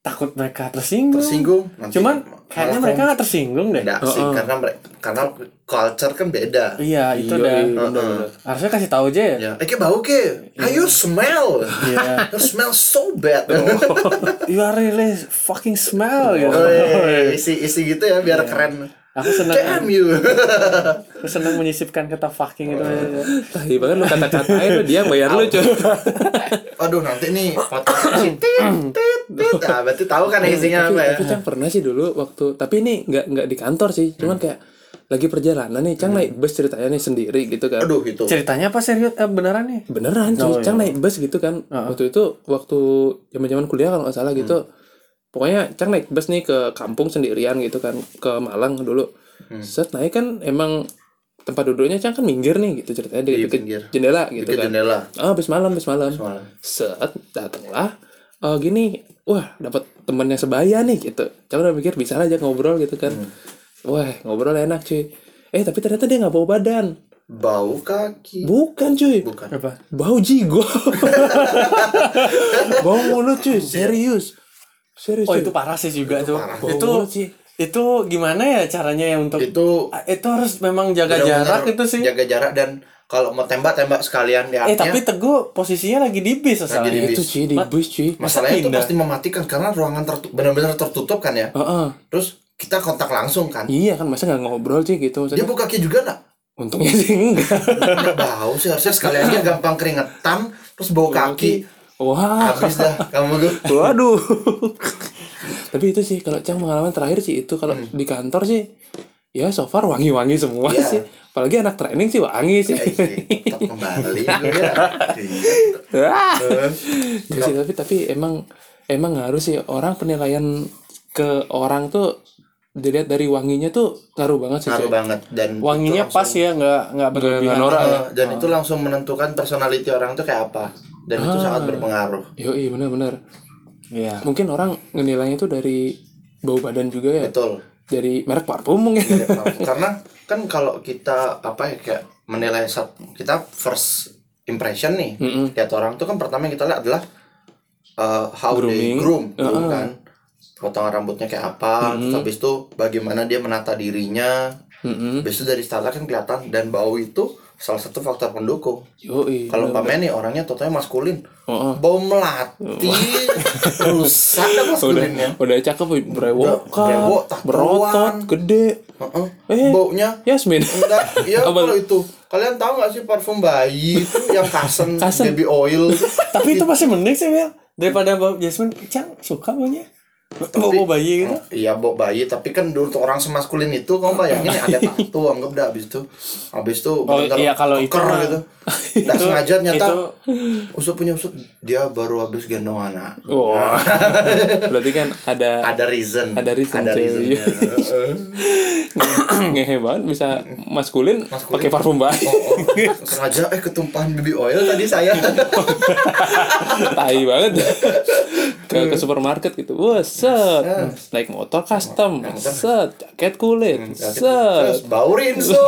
[0.00, 1.22] takut mereka tersinggung.
[1.22, 2.16] tersinggung Nanti Cuman
[2.54, 3.82] kayaknya mereka nggak tersinggung deh.
[3.82, 5.22] Enggak sih karena mereka karena
[5.64, 6.66] culture kan beda.
[6.78, 7.52] Iya, itu Iya, dah.
[7.52, 8.28] iya, bener-bener.
[8.40, 9.36] Harusnya kasih tahu aja ya.
[9.36, 10.20] Ya, eh kayak bau ke?
[10.56, 11.66] Ayo smell.
[11.84, 12.04] Iya.
[12.32, 13.44] You smell so bad.
[14.52, 16.54] You are really fucking smell gitu.
[16.54, 18.88] Woi, isi isi gitu ya biar keren.
[19.14, 20.10] Aku senang Damn you.
[21.14, 22.82] aku senang menyisipkan kata fucking itu.
[23.48, 25.62] Tai banget lu kata-katain lu dia yang bayar lu, cuy.
[26.82, 28.42] Aduh nanti nih podcast tit
[28.90, 29.54] tit tit.
[29.62, 31.12] Nah, berarti tahu kan isinya tapi, apa ya?
[31.14, 34.58] tapi Cang pernah sih dulu waktu tapi ini nggak nggak di kantor sih cuman kayak
[35.06, 38.26] lagi perjalanan nih Cang naik bus ceritanya nih sendiri gitu kan Aduh itu.
[38.26, 39.80] Ceritanya apa serius eh, beneran nih?
[39.86, 40.90] beneran cuy Oh, Cang iya.
[40.90, 42.78] naik bus gitu kan waktu itu waktu
[43.30, 44.66] zaman zaman kuliah kalau nggak salah gitu
[45.34, 49.10] pokoknya Cang naik bus nih ke kampung sendirian gitu kan ke Malang dulu.
[49.58, 50.86] Set naik kan emang
[51.42, 53.80] tempat duduknya Cang kan minggir nih gitu ceritanya di deket pinggir.
[53.90, 54.64] jendela gitu Deket kan.
[54.70, 54.98] jendela.
[55.18, 56.08] ah bus malam bus malam.
[56.14, 56.42] Malam.
[56.56, 57.98] set datanglah
[58.38, 61.24] eh gini wah dapat temen yang sebaya nih gitu.
[61.44, 63.10] Cang udah mikir bisa aja ngobrol gitu kan.
[63.82, 65.10] Wah ngobrol enak cuy.
[65.50, 66.86] Eh tapi ternyata dia nggak bawa badan.
[67.24, 68.44] Bau kaki.
[68.44, 69.20] bukan cuy.
[69.20, 69.48] Bukan.
[69.50, 69.80] Apa?
[69.90, 70.60] bau jigo.
[72.80, 73.58] Bau mulut cuy.
[73.58, 74.36] Serius
[74.94, 76.38] serius Oh itu parah sih juga tuh.
[76.38, 81.18] Bau Itu sih itu gimana ya caranya ya untuk Itu Ah, itu harus memang jaga
[81.18, 82.00] jarak itu sih.
[82.00, 86.34] Jaga jarak dan kalau mau tembak tembak sekalian di Eh tapi teguh posisinya lagi di
[86.36, 86.90] bis asalnya.
[86.90, 87.28] di itu bis.
[87.28, 88.80] cuy di bus cuy Masalahnya itu pindah?
[88.80, 91.48] pasti mematikan karena ruangan tertutup benar-benar tertutup kan ya.
[91.50, 91.86] Heeh.
[92.08, 93.66] Terus kita kontak langsung kan.
[93.66, 96.18] iya kan masa nggak ngobrol sih gitu Dia maksudnya buka kaki juga nak?
[96.54, 97.50] untungnya sih enggak
[97.98, 100.40] Nggak bau sih harusnya sekalian dia gampang keringetan
[100.72, 101.66] terus bau kaki.
[101.96, 103.52] Wah Habis dah kamu gue.
[103.68, 104.18] Waduh.
[105.70, 108.62] Tapi itu sih kalau Cang pengalaman terakhir sih itu kalau di kantor sih
[109.30, 110.84] ya so far wangi-wangi semua Iya.
[110.84, 111.00] sih.
[111.30, 112.78] Apalagi anak training sih wangi sih.
[112.78, 114.72] Tetap kembali gue ya.
[115.92, 116.36] Wah.
[116.38, 116.70] Eh,
[117.26, 118.46] Ya sih, tapi tapi emang
[118.86, 120.66] emang harus sih orang penilaian
[121.10, 122.22] ke orang tuh
[122.74, 124.70] dilihat dari wanginya tuh ngaruh banget sih.
[124.70, 127.56] Ngaruh banget dan Wanginya pas ya nggak nggak berlebihan.
[127.56, 127.98] norak ya.
[128.12, 130.74] Dan itu langsung menentukan personality orang tuh kayak apa.
[131.06, 132.34] Dan itu sangat berpengaruh.
[132.34, 133.22] Yo iya benar-benar.
[133.88, 134.18] Iya.
[134.20, 135.94] Mungkin orang ngenilainya tuh dari
[136.40, 137.24] bau badan juga ya.
[137.30, 137.62] Betul.
[137.84, 139.06] Dari merek parfum mungkin.
[139.62, 145.20] karena kan kalau kita apa ya kayak menilai sat- kita first impression nih
[145.52, 147.02] lihat orang tuh kan pertama yang kita lihat adalah
[147.96, 148.96] uh, how Grooming.
[148.96, 149.88] they groom, groom kan
[150.64, 154.48] potongan rambutnya kayak apa terus habis itu bagaimana dia menata dirinya
[154.80, 155.20] Mm-mm.
[155.20, 158.82] habis itu dari starter kan kelihatan dan bau itu salah satu faktor pendukung
[159.46, 161.72] kalau umpamanya nih orangnya totalnya maskulin Heeh.
[161.78, 162.90] bau melati
[163.86, 168.82] rusak dah maskulinnya Udah cakep, brewokan, brewok, berotot, gede.
[168.94, 169.26] Heeh.
[169.48, 169.70] Eh.
[169.70, 170.62] baunya Yasmin.
[170.62, 175.30] enggak ya kalau itu kalian tahu nggak sih parfum bayi itu yang kasen, Kasen.
[175.30, 175.94] baby oil
[176.34, 177.54] Tapi itu masih mending sih, Mel.
[177.74, 179.86] Daripada bau Jasmine, Cang suka baunya.
[180.52, 181.34] Bau bayi gitu.
[181.50, 185.20] Iya bau bayi tapi kan dulu tuh orang semaskulin itu kamu bayangin ya ada tato
[185.28, 186.00] anggap dah abis itu
[186.50, 188.38] abis itu Oh, bener-bener iya, kalau itu gitu
[189.04, 190.10] nggak sengaja ternyata itu-
[190.72, 193.76] usut punya usut dia baru habis gendong anak Wah.
[194.72, 196.96] Berarti kan ada ada reason Ada reason, ada.
[196.96, 198.12] Heeh.
[199.44, 200.28] ngehe banget bisa
[200.64, 201.52] maskulin, Maskulin.
[201.52, 202.24] pakai parfum bayi.
[202.24, 202.56] oh, oh.
[203.02, 205.10] sengaja eh ketumpahan baby oil tadi saya
[206.94, 207.52] tai banget.
[208.68, 209.76] Ke ke supermarket gitu.
[209.76, 210.64] Wah, set.
[211.12, 212.24] Naik motor custom.
[212.36, 212.98] Set.
[213.00, 213.94] Jaket kulit.
[213.96, 214.24] Set.
[214.24, 215.54] terus bau rinso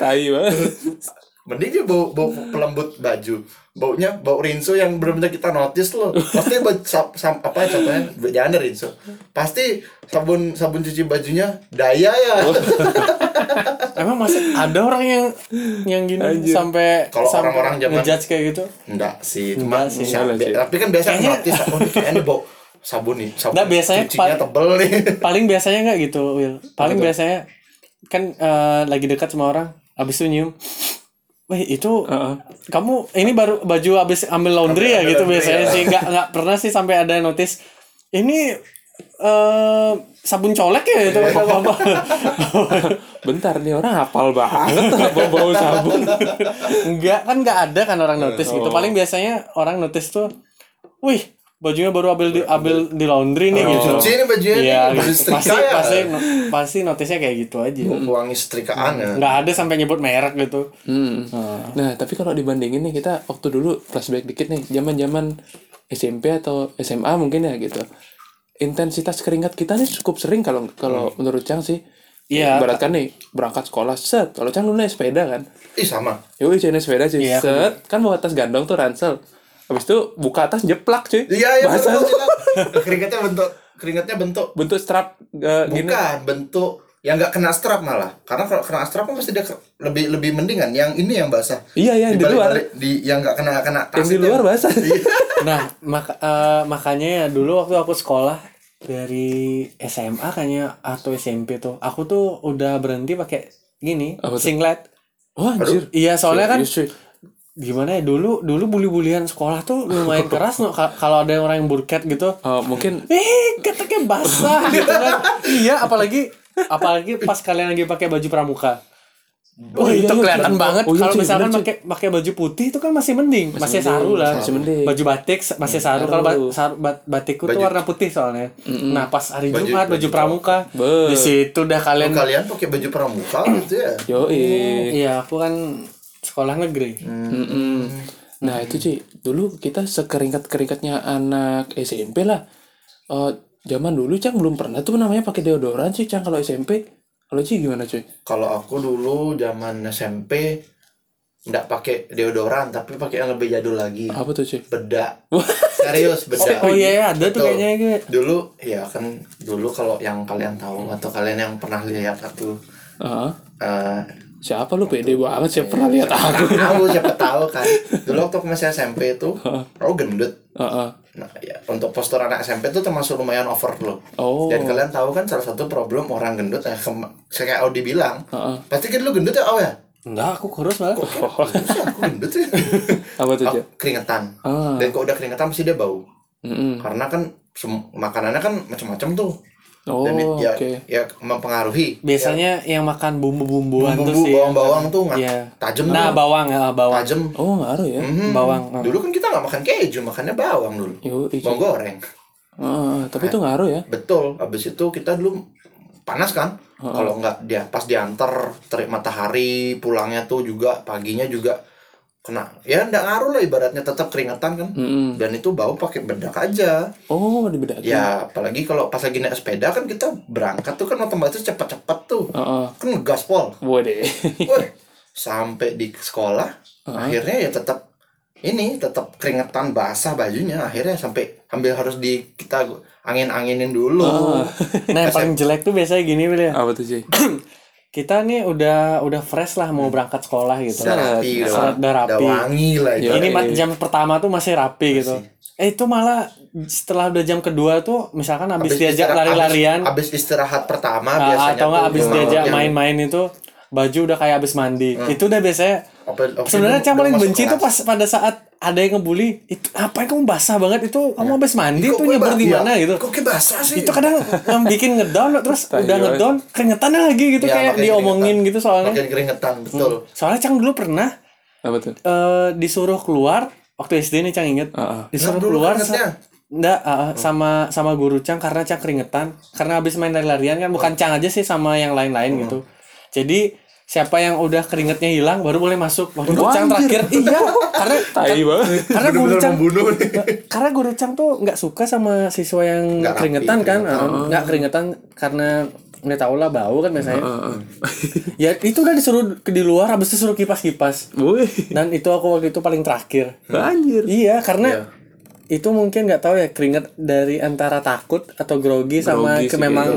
[0.00, 0.58] Tai banget.
[1.44, 6.54] mending dia bau bau pelembut baju baunya bau rinso yang benar-benar kita notice loh pasti
[6.58, 8.94] bau- sap, sap, apa contohnya jangan rinso
[9.30, 12.34] pasti sabun sabun cuci bajunya daya ya
[13.94, 15.24] Emang masih ada orang yang
[15.84, 18.64] yang gini sampai Kalau orang-orang zaman- ngejudge kayak gitu?
[18.86, 20.04] enggak sih cuma Enggak sih.
[20.04, 20.54] siapa- Enggak sih.
[20.56, 22.38] tapi kan biasa notice oh ini kayaknya bau
[22.80, 24.90] sabun nih sabun Enggak, biasanya cucinya tebel nih
[25.26, 26.56] Paling biasanya nggak gitu, Will.
[26.72, 27.38] Paling biasanya
[28.08, 30.50] kan eh, lagi dekat sama orang, abis itu nyium.
[31.52, 32.34] Wih itu Heeh.
[32.66, 35.68] kamu ini baru baju abis ambil laundry ya Ambil gitu laundry, biasanya ya.
[35.68, 37.60] sih nggak nggak pernah sih sampai ada notice
[38.10, 38.56] ini
[39.18, 41.34] eh sabun colek ya itu Iya.
[41.34, 41.74] apa apa
[43.26, 46.02] Bentar nih orang hafal banget bau-bau sabun.
[46.86, 48.66] Enggak kan nggak ada kan orang notice gitu.
[48.66, 48.72] Oh.
[48.72, 50.26] Paling biasanya orang notice tuh,
[50.98, 51.22] wih
[51.62, 53.94] bajunya baru ambil di ambil di laundry nih gitu.
[53.94, 55.30] cuci ini bajunya Iya, gitu.
[55.30, 55.98] pasti ya pasti
[56.50, 57.82] pasti notisnya kayak gitu aja.
[57.86, 60.74] wangi setrikaan ya Nggak ada sampai nyebut merek gitu.
[60.82, 61.22] Hmm.
[61.72, 65.38] Nah, tapi kalau dibandingin nih kita waktu dulu flashback dikit nih, zaman-zaman
[65.86, 67.78] SMP atau SMA mungkin ya gitu.
[68.58, 71.78] Intensitas keringat kita nih cukup sering kalau kalau menurut Cang sih.
[72.26, 72.58] Iya.
[72.58, 74.34] Berat kan nih berangkat sekolah set.
[74.34, 75.46] Kalau Cang dulu naik sepeda kan.
[75.72, 77.22] ih sama Yoi cuy naik sepeda cuy.
[77.22, 77.86] Iya, set.
[77.86, 79.22] Kan bawa tas gandong tuh ransel.
[79.66, 81.26] Habis itu buka atas jeplak cuy.
[81.28, 82.28] iya iya Bahasa betul, betul.
[82.86, 85.84] keringatnya bentuk keringatnya bentuk bentuk strap eh, gini.
[85.84, 86.72] bukan bentuk
[87.02, 89.42] yang nggak kena strap malah karena kalau kena strap kan pasti dia
[89.80, 92.50] lebih lebih mendingan yang ini yang basah Iya, iya, yang di luar.
[92.72, 94.70] di yang nggak kena kena tas Yang di luar basah.
[95.42, 98.38] Nah, maka, eh, makanya ya dulu waktu aku sekolah
[98.78, 104.86] dari SMA kayaknya atau SMP tuh, aku tuh udah berhenti pakai gini, Apa singlet.
[105.34, 105.90] Wah anjir.
[105.90, 106.94] Iya, soalnya kan Serius.
[107.54, 111.68] Gimana ya dulu dulu bully-bulian sekolah tuh lumayan keras no Ka- kalau ada orang yang
[111.68, 116.32] burket gitu Oh, mungkin eh keteknya basah gitu kan iya apalagi
[116.64, 118.80] apalagi pas kalian lagi pakai baju pramuka
[119.76, 120.64] Oh, Oh, iya, itu iya, kelihatan bener.
[120.64, 123.84] banget Oh, iya, kalau cuy, misalkan pakai pakai baju putih itu kan masih mending, masih,
[123.84, 124.32] saru lah.
[124.34, 124.82] masih mending.
[124.82, 126.08] Baju batik s- masih saru.
[126.08, 126.74] Kalau ba- saru.
[126.74, 128.48] bat- batikku tuh Baju- warna putih soalnya.
[128.64, 130.56] Nah, pas hari Baju- Jumat baju, baju pramuka.
[130.72, 131.12] Be.
[131.12, 134.40] Di situ dah Oh, kalian kalian pakai baju pramuka gitu ya Yoi.
[134.96, 135.52] Iya, aku kan
[136.22, 137.02] sekolah negeri.
[137.02, 137.90] Mm-mm.
[138.42, 142.42] Nah itu Ci, dulu kita sekeringat-keringatnya anak SMP lah.
[143.06, 143.30] Eh
[143.62, 146.86] zaman dulu Cang belum pernah tuh namanya pakai deodoran sih Cang kalau SMP.
[147.26, 148.04] Kalau Ci gimana cuy?
[148.22, 150.60] kalau aku dulu zaman SMP
[151.42, 154.60] nggak pakai deodoran tapi pakai yang lebih jadul lagi Apa tuh cuy?
[154.62, 155.26] bedak
[155.74, 158.06] serius bedak Oh iya, iya, ada tuh kayaknya gitu.
[158.14, 159.02] dulu ya kan
[159.40, 162.54] dulu kalau yang kalian tahu atau kalian yang pernah lihat aku
[163.00, 163.30] Heeh.
[163.58, 164.00] eh
[164.42, 166.50] Siapa lu pede banget siapa pernah lihat aku?
[166.52, 167.62] tahu siapa tahu kan
[168.02, 169.30] dulu waktu aku masih SMP itu
[169.78, 170.88] aku gendut Heeh.
[171.14, 174.50] nah ya untuk postur anak SMP itu termasuk lumayan over loh Oh.
[174.50, 178.56] dan kalian tahu kan salah satu problem orang gendut ya kem- kayak Audi bilang Heeh.
[178.66, 180.98] pasti kan lu gendut ya oh ya Enggak, aku kurus malah.
[181.38, 182.46] Gendut sih, aku gendut ya
[183.14, 184.74] Apa tuh Oh, keringetan Ah.
[184.74, 186.02] dan kalau udah keringetan pasti dia bau
[186.42, 186.82] Mm-mm.
[186.82, 189.30] karena kan sem- makanannya kan macam-macam tuh
[189.82, 190.38] Oh dan oke.
[190.38, 190.54] ya
[190.86, 194.32] ya mempengaruhi Biasanya yang makan bumbu-bumbuan tuh bumbu sih.
[194.32, 195.36] bawang-bawang tuh nggak Iya.
[195.58, 196.96] tajam Nah, tuh bawang ya, bawang.
[197.02, 197.98] tajam Oh ngaruh ya?
[197.98, 198.30] Mhm.
[198.30, 198.62] Bawang.
[198.78, 201.96] dulu kan kita nggak makan keju makannya bawang dulu Yo, bawang goreng
[202.52, 203.80] Ah, tapi itu ngaruh ya?
[203.84, 205.42] betul habis itu kita dulu
[206.02, 208.30] panas kan kalau nggak dia pas diantar
[208.66, 211.58] terik matahari pulangnya tuh juga paginya juga
[212.22, 215.18] kena ya nggak ngaruh lah ibaratnya tetap keringetan kan Mm-mm.
[215.18, 217.82] dan itu bau pakai bedak aja Oh dibedakin.
[217.82, 222.30] ya apalagi kalau pas lagi naik sepeda kan kita berangkat tuh kan otomatis cepet-cepet tuh
[222.30, 222.66] Heeh.
[222.72, 224.06] kan ngegas pol Waduh.
[224.54, 224.70] Wih,
[225.10, 226.46] sampai di sekolah
[226.84, 227.90] akhirnya ya tetap
[228.38, 232.66] ini tetap keringetan basah bajunya akhirnya sampai hampir harus di kita
[233.02, 234.02] angin-anginin dulu.
[234.94, 237.02] nah yang paling jelek tuh biasanya gini Wil, ya Apa tuh cuy?
[237.92, 240.80] kita nih udah udah fresh lah mau berangkat sekolah gitu.
[240.82, 242.24] Udah rapi, udah, Udah udah rapi.
[242.24, 243.12] wangi lah itu.
[243.12, 245.20] ini ma- jam pertama tuh masih rapi gitu.
[245.60, 246.32] Eh itu malah
[246.64, 249.84] setelah udah jam kedua tuh misalkan habis diajak lari-larian.
[249.84, 253.22] Abis, abis istirahat pertama ah, biasanya atau nggak tuh habis diajak main-main itu
[253.68, 254.96] baju udah kayak habis mandi.
[254.96, 257.58] Itu udah biasanya apa- apa- sebenarnya yang paling benci kelas.
[257.58, 261.52] pas pada saat ada yang ngebully itu apa yang kamu basah banget itu kamu habis
[261.52, 263.76] mandi Kok tuh nyebar ba- di iya, mana gitu Kok kayak basah sih?
[263.78, 268.46] itu kadang em, bikin ngedown terus udah ngedown keringetan lagi gitu Iya, kayak diomongin keringetan.
[268.46, 269.92] gitu soalnya Makin keringetan, betul.
[270.10, 271.08] soalnya Cang dulu pernah
[271.60, 271.92] Apa tuh?
[271.96, 273.40] eh, disuruh keluar
[273.74, 275.02] waktu SD nih Cang inget Heeh.
[275.08, 276.06] disuruh Nah, keluar keringetnya.
[276.10, 280.68] sa- Nggak, eh, sama sama guru Cang karena Cang keringetan karena habis main lari-larian kan
[280.68, 282.60] bukan Cang aja sih sama yang lain-lain gitu
[283.08, 286.16] jadi siapa yang udah keringetnya hilang baru boleh masuk.
[286.16, 287.02] Waktu itu Cang terakhir.
[287.12, 287.40] Iya.
[287.72, 288.66] Karena Tai banget.
[288.88, 290.08] karena guru Bener-bener Cang membunuh nih.
[290.52, 293.80] karena guru Cang tuh nggak suka sama siswa yang rapi, keringetan kan.
[293.84, 295.68] Eh, nggak keringetan karena
[296.02, 297.22] nggak tahu lah bau kan biasanya.
[298.40, 301.14] Ya itu udah disuruh ke di luar habis itu suruh kipas-kipas.
[301.14, 301.46] Wih.
[301.70, 303.38] dan itu aku waktu itu paling terakhir.
[303.46, 304.02] Anjir.
[304.10, 304.90] iya karena
[305.52, 309.62] itu mungkin nggak tahu ya keringet dari antara takut atau grogi sama Grogi ke sih
[309.62, 309.88] memang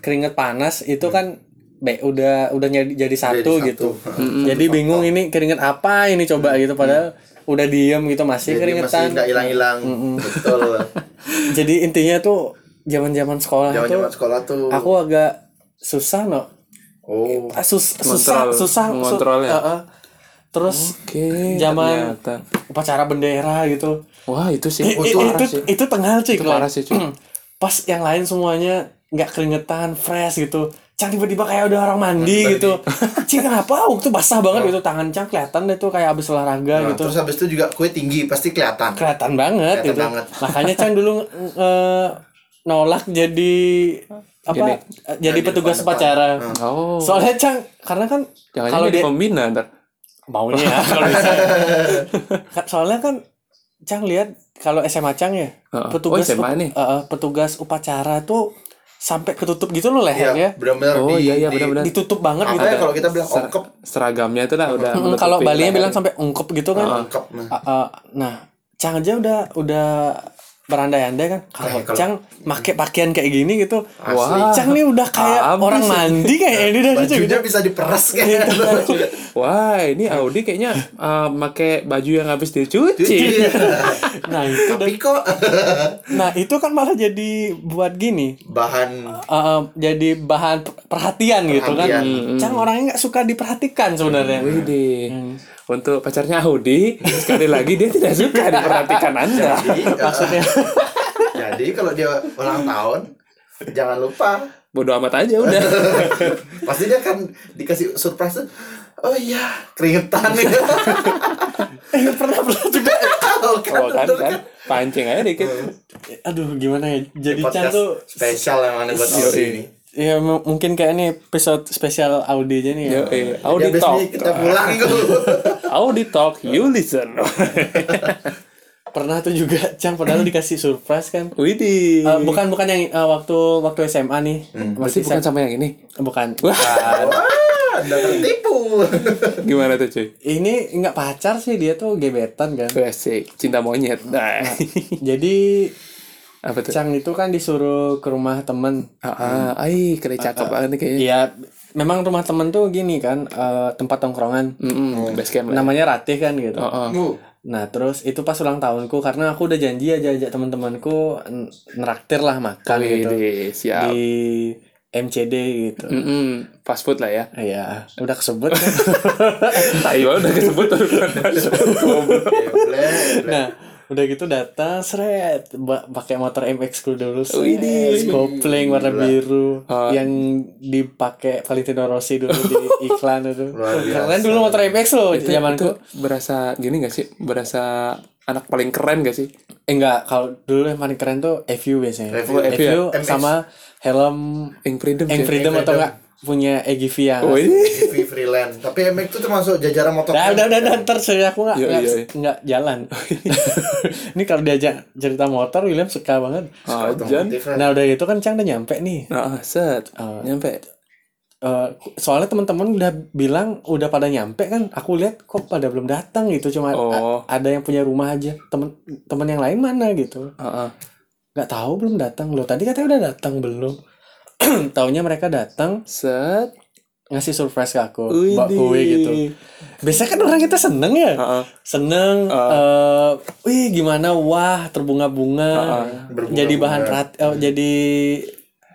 [0.00, 1.38] keringet panas itu kan
[1.82, 3.66] be udah udah jadi jadi satu satu.
[3.66, 3.88] gitu
[4.48, 8.86] jadi bingung ini keringet apa ini coba gitu padahal udah diem gitu masih Jadi masih
[8.86, 9.78] keringetan nggak hilang-hilang.
[10.14, 10.78] Betul.
[11.58, 12.54] jadi intinya tuh
[12.84, 14.70] zaman zaman sekolah tuh Zaman-zaman sekolah tuh.
[14.70, 15.30] aku agak
[15.76, 16.42] susah no
[17.02, 17.50] Oh.
[17.50, 19.50] Ah, sus- susah susah su- mengontrolnya.
[19.52, 19.78] Heeh.
[20.48, 21.58] terus Oke.
[21.58, 22.46] Zaman- ternyata.
[22.68, 24.86] upacara bendera gitu Wah itu sih.
[24.86, 25.60] I- Oh, itu itu sih.
[25.66, 26.94] itu tengah cuy Itu parah sih cuy.
[27.58, 28.76] pas yang lain semuanya
[29.08, 32.78] nggak keringetan fresh gitu Cang tiba-tiba kayak udah orang mandi gitu
[33.24, 36.88] Cing kenapa waktu basah banget gitu tangan Cang kelihatan deh tuh kayak abis olahraga Nah,
[36.90, 38.94] gitu terus habis itu juga kue tinggi pasti kelihatan.
[38.94, 40.24] kelihatan banget Kelihatan gitu banget.
[40.38, 41.12] makanya Cang dulu
[41.56, 42.08] eh,
[42.62, 43.56] nolak jadi
[44.42, 44.64] apa
[45.16, 46.98] jadi Nah, di petugas upacara Oh.
[46.98, 48.20] soalnya Cang karena kan
[48.52, 49.66] Jangan kalau jadi dia pembina ntar.
[50.24, 51.30] maunya ya kalau bisa.
[52.64, 53.14] Soalnya kan
[53.82, 55.90] Cang lihat kalau SMA Cang ya Heeh.
[55.90, 56.70] petugas Oh, SMA nih.
[56.70, 58.54] eh, eh, petugas upacara tuh
[59.02, 61.82] sampai ketutup gitu loh Iya, lehernya benar-benar Oh di, iya iya di- benar-benar.
[61.82, 64.90] ditutup banget gitu ya kalau kita bilang ongkep, Seragamnya itu lah udah.
[64.90, 65.76] Mm, menutupi kalau Balinya leher.
[65.76, 67.24] bilang sampai ungkep gitu kan ongkep.
[67.32, 68.34] Nah, Ah, ah, nah
[68.74, 69.88] Cang aja udah udah
[70.72, 72.12] berandai-andai kan kalau Eh, Cang
[72.42, 74.40] make pakaian kayak gini gitu Asli.
[74.52, 75.62] Cang nih udah kayak Habis.
[75.62, 78.92] orang mandi kayak ini dah gitu bajunya bisa diperas kayak gitu.
[79.38, 83.44] Wah ini Audi kayaknya uh, pakai baju yang habis dicuci.
[84.32, 86.00] nah itu Tapi kok Iya.
[86.18, 91.72] nah itu kan malah jadi buat gini bahan Uh, uh, jadi bahan per- perhatian, gitu
[91.72, 91.88] kan.
[91.88, 92.36] Perhatian.
[92.36, 94.40] Cang orangnya nggak suka diperhatikan sebenarnya.
[94.40, 95.36] Widih.
[95.62, 99.54] Untuk pacarnya Audi sekali lagi dia tidak suka diperhatikan Anda.
[99.62, 100.42] jadi, eh, Maksudnya
[101.32, 103.00] jadi kalau dia ulang tahun
[103.70, 104.30] jangan lupa
[104.72, 105.62] Bodoh amat aja udah.
[106.68, 108.46] pasti dia kan dikasih surprise tuh
[109.04, 110.32] oh iya keringetan
[111.92, 112.94] eh, pernah pernah juga.
[113.46, 115.48] oh, kan, Oh kan kan pancing aja dikit.
[116.24, 116.98] Aduh gimana ya.
[117.12, 119.10] Jadi podcast tuh spesial yang aneh buat.
[119.12, 122.92] Audi ini ya m- mungkin kayak ini episode spesial Audi aja nih ya.
[122.94, 123.98] Yo, eh, Audi abis talk.
[124.08, 124.96] kita pulang gitu
[125.78, 127.16] Audi talk, you listen.
[128.92, 131.32] Pernah tuh juga Cang padahal dikasih surprise kan.
[131.32, 132.04] Widih.
[132.04, 134.38] Eh, bukan bukan yang eh, waktu waktu SMA nih.
[134.76, 135.68] Pasti bukan sama yang ini.
[135.96, 136.36] bukan.
[136.44, 136.56] Wah,
[137.74, 138.84] anda tertipu
[139.42, 140.06] gimana tuh cuy?
[140.18, 142.68] Ini nggak pacar sih dia tuh gebetan kan.
[142.68, 144.04] Asik, cinta monyet.
[144.04, 144.44] Nah.
[145.00, 145.72] Jadi
[146.42, 146.74] Apa tuh?
[146.74, 150.98] Cang itu kan disuruh ke rumah temen Ah, ah, ai, keren cakep banget nih kayaknya.
[150.98, 151.20] Iya,
[151.78, 154.58] memang rumah temen tuh gini kan, eh, tempat tongkrongan.
[154.58, 155.54] Mm base camp.
[155.54, 156.58] Namanya Ratih kan gitu.
[156.58, 156.90] Oh.
[156.90, 161.18] Uh, Nah, terus itu pas ulang tahunku karena aku udah janji aja ajak teman-temanku
[161.74, 163.90] neraktir lah makan gitu Widih, siap.
[163.90, 164.06] di
[164.94, 165.34] MCD
[165.72, 165.90] gitu.
[165.90, 167.24] Mm-mm, fast food lah ya.
[167.34, 168.62] Iya, udah kesebut kan.
[169.82, 170.68] Banget udah kesebut
[173.32, 173.46] nah,
[173.92, 175.52] udah gitu datang seret
[175.86, 178.00] pakai motor MX ku dulu Widih.
[178.00, 179.62] seret, kopling warna biru
[179.92, 180.08] yang
[180.58, 182.56] dipakai Valentino Rossi dulu di
[182.88, 183.52] iklan itu.
[183.86, 185.76] Keren dulu motor MX loh Itu, itu zamanku.
[185.94, 187.06] berasa gini gak sih?
[187.14, 189.28] Berasa anak paling keren gak sih?
[189.62, 192.18] Eh, enggak, kalau dulu yang paling keren tuh FU biasanya.
[192.18, 193.02] FU, FU, FU ya?
[193.02, 193.46] sama
[193.78, 194.18] helm
[194.62, 195.06] Ing Freedom.
[195.06, 195.26] Eng cuy.
[195.28, 195.92] Freedom atau enggak
[196.22, 197.50] punya Egivi yang Oh, ini.
[197.82, 201.42] TV freelance tapi MX itu termasuk jajaran motor Udah, udah, udah, udah, ntar saya aku
[201.42, 202.04] nggak Iya, nggak iya, iya.
[202.14, 202.78] nggak jalan.
[204.14, 206.44] Ini kalau diajak cerita motor, William suka banget.
[206.64, 207.26] Ah, kan.
[207.52, 209.06] Nah udah gitu kan Cang udah nyampe nih.
[209.08, 209.90] Nah, set.
[209.96, 210.22] Oh.
[210.22, 210.62] Nyampe.
[211.40, 216.30] eh, soalnya teman-teman udah bilang udah pada nyampe kan aku lihat kok pada belum datang
[216.30, 217.26] gitu cuma Oh.
[217.26, 220.68] ada yang punya rumah aja temen temen yang lain mana gitu Heeh.
[221.34, 223.74] nggak tahu belum datang loh tadi katanya udah datang belum
[224.76, 226.52] taunya mereka datang Set.
[227.06, 229.10] ngasih surprise ke aku bawa kue gitu.
[229.80, 231.12] Biasanya kan orang kita seneng ya?
[231.12, 231.42] Heeh.
[231.60, 233.10] seneng eh
[233.44, 234.16] wih gimana?
[234.16, 235.52] Wah terbunga-bunga.
[236.08, 236.32] Berbunga-bunga.
[236.32, 237.72] jadi bahan perhati eh, jadi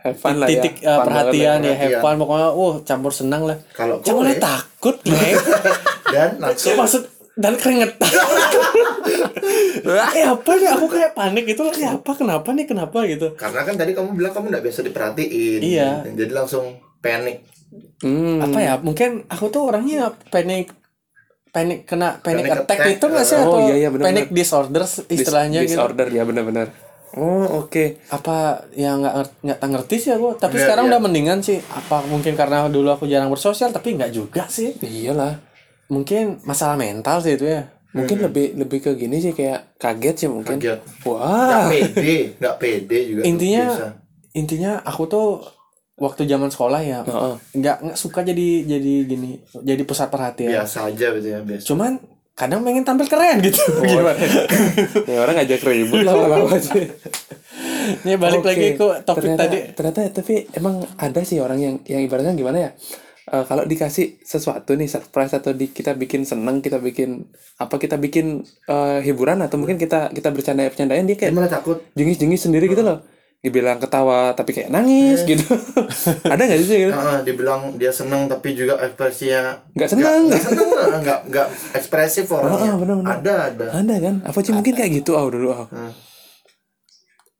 [0.05, 0.49] Have fun lah ya.
[0.53, 2.01] titik eh, perhatian ya have perhatian.
[2.05, 2.15] fun.
[2.15, 3.57] Pokoknya uh campur senang lah.
[3.73, 4.05] Kalau
[4.37, 5.33] takut nih
[6.13, 8.05] dan langsung maksud dan keringetan
[10.17, 13.75] eh apa nih aku kayak panik gitu eh apa kenapa nih kenapa gitu karena kan
[13.75, 15.59] tadi kamu bilang kamu nggak biasa diperhatiin.
[15.61, 15.89] Iya.
[16.07, 17.43] Jadi langsung panik.
[17.99, 18.39] Hmm.
[18.39, 20.71] apa ya mungkin aku tuh orangnya panik
[21.49, 24.27] panik kena panic, Panic attack, attack, itu nggak sih oh, atau iya, iya, benar, panic
[24.29, 26.67] disorder istilahnya Dis- gitu disorder ya benar-benar.
[27.17, 27.97] Oh, oke.
[28.07, 30.91] apa yang nggak ngerti nggak ngerti sih aku tapi Iya, sekarang iya.
[30.93, 35.33] udah mendingan sih apa mungkin karena dulu aku jarang bersosial tapi nggak juga sih Iyalah.
[35.89, 40.29] mungkin masalah mental sih itu ya Mungkin lebih lebih ke gini sih kayak kaget sih
[40.29, 40.57] mungkin.
[40.57, 40.79] Kaget.
[41.03, 41.27] Wah.
[41.47, 43.21] Nggak pede, nggak pede juga.
[43.21, 43.85] tuh, intinya biasa.
[44.33, 45.27] intinya aku tuh
[45.97, 47.33] waktu zaman sekolah ya Heeh.
[47.57, 51.63] nggak nggak suka jadi jadi gini jadi pusat perhatian biasa aja gitu ya biasa.
[51.65, 51.97] cuman
[52.31, 54.13] kadang pengen tampil keren gitu gimana
[55.09, 56.85] ya orang ngajak ribut lama-lama sih.
[58.05, 61.75] ini balik Oke, lagi ke topik ternyata, tadi Ternyata tapi emang ada sih orang yang
[61.83, 62.69] yang ibaratnya gimana ya?
[63.27, 67.27] Eh, kalau dikasih sesuatu nih surprise atau di, kita bikin seneng, kita bikin
[67.59, 71.83] apa kita bikin eh, hiburan atau mungkin kita kita bercanda bercandain dia kayak malah takut.
[71.91, 73.03] jengis-jengis sendiri gitu loh.
[73.37, 75.43] Dibilang ketawa tapi kayak nangis gitu.
[76.31, 76.93] ada nggak sih gitu?
[76.95, 80.21] Nah, dibilang dia seneng tapi juga ekspresinya Nggak seneng.
[80.31, 80.67] nggak seneng
[81.03, 82.71] nggak nggak ekspresif orangnya.
[82.71, 83.11] Ah, bener-bener.
[83.11, 83.65] Ada ada.
[83.75, 84.15] Ada kan?
[84.23, 85.67] Apa sih mungkin kayak gitu ah dulu ah.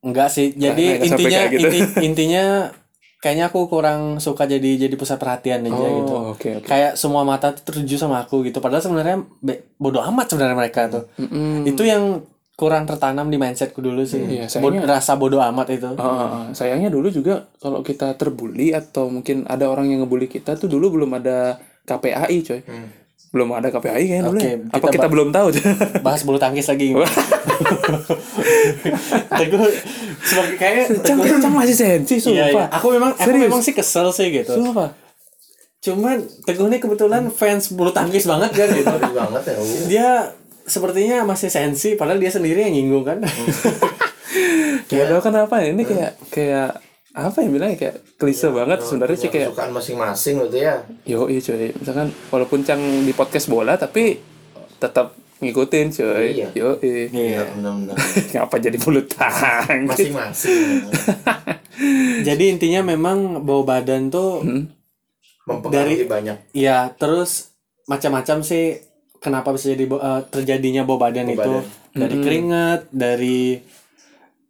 [0.03, 1.67] enggak sih jadi sampai intinya gitu.
[1.67, 2.45] inti- intinya
[3.17, 6.65] kayaknya aku kurang suka jadi jadi pusat perhatian aja gitu Oh, oke oke.
[6.65, 10.81] kayak semua mata tuh tertuju sama aku gitu padahal sebenarnya be- bodoh amat sebenarnya mereka
[10.87, 11.65] tuh Mm-mm.
[11.65, 12.21] itu yang
[12.53, 16.09] kurang tertanam di mindsetku dulu sih Iya, Bod- sayangnya- rasa bodoh amat itu Ah, ah,
[16.11, 16.45] ah.
[16.51, 20.93] sayangnya dulu juga kalau kita terbully atau mungkin ada orang yang ngebully kita tuh dulu
[20.95, 22.61] belum ada KPAI coy.
[23.27, 24.37] Belum ada KPAI kayaknya dulu.
[24.37, 24.57] Oke, ya.
[24.71, 25.47] Apa kita belum tahu?
[26.05, 26.95] bahas bulu tangkis lagi
[29.29, 29.61] teguh
[30.19, 32.45] sebagai kayak Cang, Cang masih sensi Iya, iya.
[32.47, 32.67] sumpah.
[32.71, 33.43] aku memang aku Serius?
[33.45, 34.89] memang sih kesel sih gitu Sumpah.
[35.79, 39.55] cuman teguh ini kebetulan fans bulu tangkis banget kan gitu banget ya.
[39.87, 40.07] dia
[40.63, 43.19] sepertinya masih sensi padahal dia sendiri yang nyinggung kan
[44.87, 45.73] Ya udah kenapa ya?
[45.73, 46.69] Ini kayak kayak
[47.19, 50.75] apa ya bilangnya kayak klise banget sebenarnya sih kayak Kesukaan masing-masing gitu ya.
[51.03, 54.21] yo iya cuy misalkan walaupun Cang di podcast bola tapi
[54.75, 56.47] tetap ngikutin cuy Iya.
[56.53, 57.41] yo iya Iya.
[57.51, 57.97] benar-benar.
[58.31, 60.93] ngapa jadi bulu tangkis Masing-masing
[62.27, 64.41] jadi intinya memang bau badan tuh
[65.43, 66.37] mempengaruhi banyak.
[66.51, 67.53] ya terus
[67.85, 68.77] macam-macam sih
[69.17, 71.65] kenapa bisa jadi eh, terjadinya bau badan Bau itu badan.
[71.95, 73.39] dari keringat dari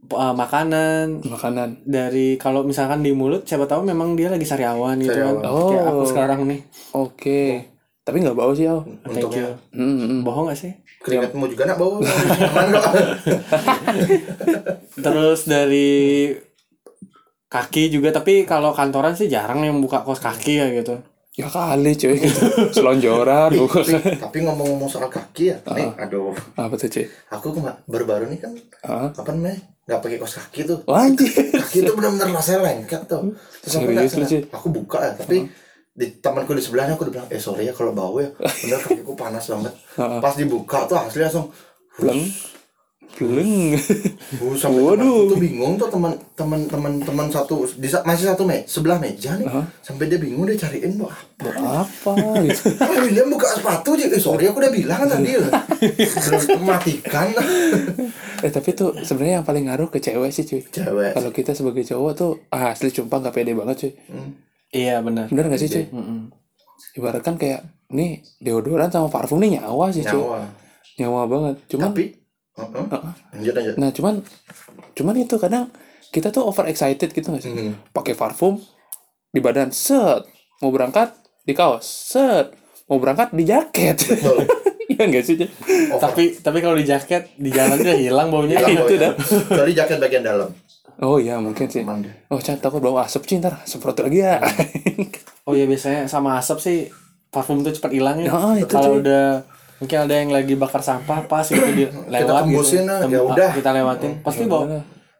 [0.10, 5.14] eh, makanan makanan dari kalau misalkan di mulut siapa tahu memang dia lagi sariawan gitu
[5.14, 5.68] kan Sariawan.
[5.68, 6.06] kayak aku Oh.
[6.06, 6.60] sekarang nih
[6.94, 7.42] oke
[8.02, 10.20] tapi nggak bau sih oh thank you Hmm, hmm.
[10.22, 12.02] bohong gak sih Keringatmu juga nak bau.
[14.98, 15.90] Terus dari
[17.48, 20.98] kaki juga tapi kalau kantoran sih jarang yang buka kaos kaki ya gitu
[21.34, 22.40] Ya kali cuy gitu.
[22.76, 23.82] Selonjoran bukan.
[23.86, 27.06] tapi, tapi ngomong-ngomong soal kaki ya, nih, aduh, Apa tuh cuy?
[27.30, 28.52] aku kema- baru-baru nih kan
[28.82, 29.08] Ah.
[29.12, 29.54] apa namanya
[29.88, 30.80] nggak pakai kaos kaki tuh.
[30.84, 31.32] Wah, anjir.
[31.32, 33.32] kaki itu benar-benar rasanya lengket tuh.
[33.64, 35.48] Terus aku, Serius aku buka ya tapi
[35.98, 38.28] di temanku di sebelahnya aku udah bilang eh sorry ya kalau bau ya.
[38.36, 39.74] Bener kakiku panas banget.
[40.24, 41.48] Pas dibuka tuh asli langsung
[41.98, 42.22] Bleng.
[43.18, 43.74] Bleng.
[44.38, 45.34] Uh, sampai Waduh.
[45.34, 49.50] tuh bingung tuh teman teman teman teman satu di masih satu me sebelah meja nih
[49.82, 51.50] sampai dia bingung dia cariin mau apa
[51.82, 52.14] Apa
[52.46, 52.78] gitu.
[52.78, 54.06] Ah, William buka sepatu aja.
[54.14, 55.34] Eh, sorry aku udah bilang kan tadi.
[56.62, 57.34] Matikan.
[58.46, 60.62] Eh tapi tuh sebenarnya yang paling ngaruh ke cewek sih cuy.
[60.70, 61.18] Cewek.
[61.18, 63.92] Kalau kita sebagai cowok tuh ah, asli sumpah gak pede banget cuy.
[64.70, 65.86] iya benar Bener gak sih cuy?
[66.94, 70.22] Ibaratkan kayak nih deodoran sama parfum nih nyawa sih cuy.
[70.22, 70.40] Nyawa.
[71.02, 71.56] Nyawa banget.
[71.74, 72.06] Cuman Tapi
[72.58, 73.76] Lanjut lanjut.
[73.78, 74.14] Nah cuman
[74.98, 75.70] cuman itu kadang
[76.10, 77.54] kita tuh over excited gitu gak sih?
[77.54, 77.74] Hmm.
[77.94, 78.58] Pakai parfum
[79.30, 80.26] di badan set
[80.64, 81.14] mau berangkat
[81.46, 82.58] di kaos set
[82.90, 83.98] mau berangkat di jaket.
[84.88, 85.36] Iya gak sih?
[85.36, 86.00] Over.
[86.00, 89.14] tapi tapi kalau di jaket di jalan dia hilang baunya Hilang itu dah.
[89.20, 90.48] Kecuali jaket bagian dalam.
[91.04, 91.84] Oh iya mungkin sih.
[91.84, 92.16] Aman deh.
[92.32, 94.40] Oh cat takut bau asap sih ntar semprot lagi ya.
[95.44, 96.78] oh iya biasanya sama asap sih
[97.28, 99.44] parfum tuh cepat hilang ya itu, kalau udah
[99.78, 102.90] mungkin ada yang lagi bakar sampah pas itu di lewat tembusin gitu.
[102.90, 103.50] lah, Tem- ya ah, udah.
[103.54, 104.64] kita lewatin pasti bau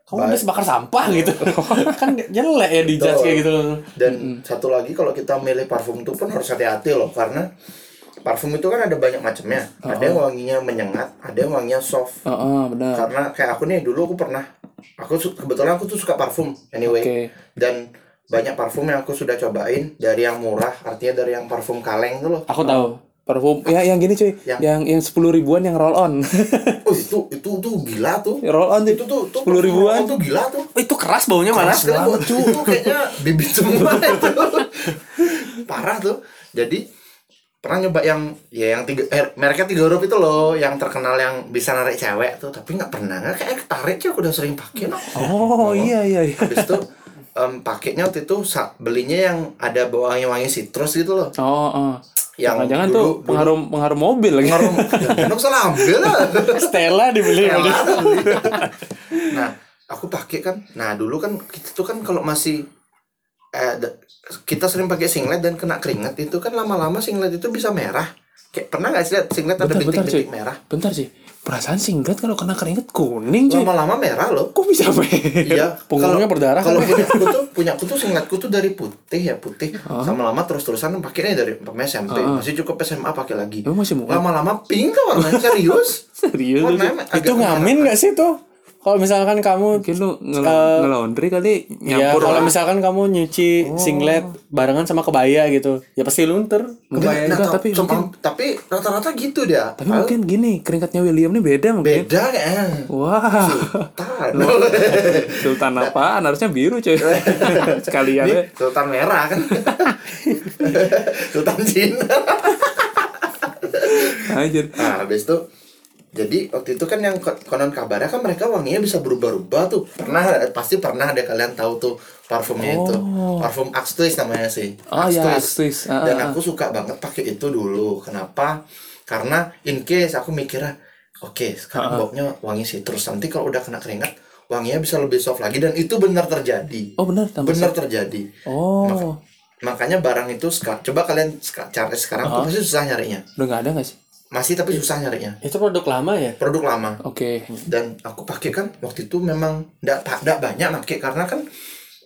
[0.08, 1.34] kamu habis bakar sampah gitu
[2.02, 3.24] kan jelek ya dijudge Betul.
[3.28, 7.12] kayak gitu loh Dan satu lagi kalau kita milih parfum itu pun harus hati-hati loh
[7.12, 7.52] karena
[8.24, 9.64] parfum itu kan ada banyak macamnya.
[9.80, 12.28] Ada yang wanginya menyengat, ada yang wanginya soft.
[12.28, 12.92] Oh, oh, benar.
[12.98, 14.44] Karena kayak aku nih dulu aku pernah
[15.00, 17.00] aku kebetulan aku tuh suka parfum anyway.
[17.00, 17.20] Oke.
[17.56, 17.88] Dan
[18.28, 22.30] banyak parfum yang aku sudah cobain dari yang murah, artinya dari yang parfum kaleng tuh
[22.36, 22.42] loh.
[22.44, 22.86] aku tahu
[23.28, 26.24] Parfum ya yang gini cuy, Yang- yang yang sepuluh ribuan yang roll on.
[26.82, 28.40] Oh itu itu tuh gila tuh.
[28.56, 30.00] roll on Itu tuh tuh 10 parfum ribuan.
[30.02, 30.64] Itu gila tuh.
[30.66, 32.14] Oh, itu keras baunya malah Keras sekali, Bu.
[32.18, 34.28] itu tuh kayaknya bibit semua itu.
[35.64, 36.24] Parah tuh.
[36.50, 36.88] Jadi
[37.58, 41.52] pernah nyoba yang ya yang tiga eh, mereknya tiga huruf itu loh yang terkenal yang
[41.52, 44.88] bisa narik cewek tuh tapi nggak pernah nggak kayak ketarik sih aku udah sering pakai
[44.88, 44.96] no.
[45.18, 46.38] Oh, iya iya iya.
[46.38, 46.78] habis itu
[47.34, 48.36] em, pakainya waktu itu
[48.78, 51.94] belinya yang ada wangi-wangi citrus gitu loh Oh, oh.
[52.38, 54.48] Yang Jangan-jangan dulu- tuh dulu pengharum pengharum mobil lagi.
[54.48, 54.72] pengaruh
[55.18, 56.14] Jangan salah ambil lah.
[56.64, 57.76] Stella dibeli dia.
[59.34, 59.50] nah
[59.88, 60.56] aku pakai kan.
[60.74, 62.62] Nah dulu kan kita tuh kan kalau masih
[63.52, 63.74] eh,
[64.44, 68.06] kita sering pakai singlet dan kena keringat itu kan lama-lama singlet itu bisa merah
[68.50, 71.08] kayak pernah nggak sih lihat singlet ada Bentar, bentar, bintik-bintik merah Bentar sih.
[71.48, 73.64] Perasaan singlet kalau kena keringet kuning cuy.
[73.64, 75.48] lama-lama merah loh Kok bisa merah?
[75.48, 76.92] Iya, Punggungnya berdarah Kalau kan?
[76.92, 79.72] punya aku tuh, punya aku tuh singletku tuh dari putih ya putih.
[80.04, 81.56] Sama lama terus-terusan pakainya dari
[81.88, 83.60] SMP, masih cukup SMA pakai lagi.
[83.64, 84.20] Emang masih muka?
[84.20, 85.90] Lama-lama pink tuh warnanya serius.
[86.18, 86.66] Serius.
[86.66, 88.47] Warnanya itu ngamin nggak sih tuh
[88.88, 93.50] kalau misalkan kamu Mungkin lu ngel Eh, ngelaundry kali ya nyampur kalau misalkan kamu nyuci
[93.76, 98.46] singlet barengan sama kebaya gitu ya pasti luntur Enggak, kebaya nah, ta- tapi mungkin- tapi
[98.64, 99.76] rata-rata gitu dia.
[99.76, 102.08] Tapi mungkin gini, keringatnya William ini beda mungkin.
[102.08, 102.64] beda kayaknya.
[102.88, 104.32] Wah, Sultan.
[105.38, 106.24] sultan apaan?
[106.24, 106.96] Harusnya biru cuy.
[107.86, 108.40] Sekalian ya.
[108.40, 109.40] Ini Sultan merah kan.
[111.34, 112.08] Sultan Cina.
[114.30, 114.72] Anjir.
[114.72, 115.38] Nah, habis itu
[116.18, 119.86] jadi waktu itu kan yang ko- konon kabarnya kan mereka wanginya bisa berubah-ubah tuh.
[119.88, 121.94] Pernah pasti pernah ada kalian tahu tuh
[122.26, 122.96] parfumnya itu.
[123.38, 124.74] Parfum Axe Twist namanya sih.
[124.90, 125.50] Oh, Axe ya, Twist.
[125.56, 125.82] Twist.
[125.88, 128.02] Ah, Dan ah, aku suka banget pakai itu dulu.
[128.02, 128.66] Kenapa?
[129.06, 130.76] Karena in case aku mikirnya
[131.24, 133.08] oke, sekarang baunya wangi citrus.
[133.08, 134.18] Nanti kalau udah kena keringat,
[134.52, 136.98] wanginya bisa lebih soft lagi dan itu benar terjadi.
[137.00, 138.22] Oh benar, Benar terjadi.
[138.50, 139.16] Oh,
[139.58, 143.20] Makanya barang itu coba kalian cari sekarang tuh pasti susah nyarinya.
[143.38, 143.98] udah nggak ada nggak sih?
[144.28, 145.40] Masih tapi susah nyarinya.
[145.40, 147.48] itu produk lama ya Produk lama Oke.
[147.66, 151.40] dan aku pakai kan waktu itu memang ndak ndak banyak pakai karena kan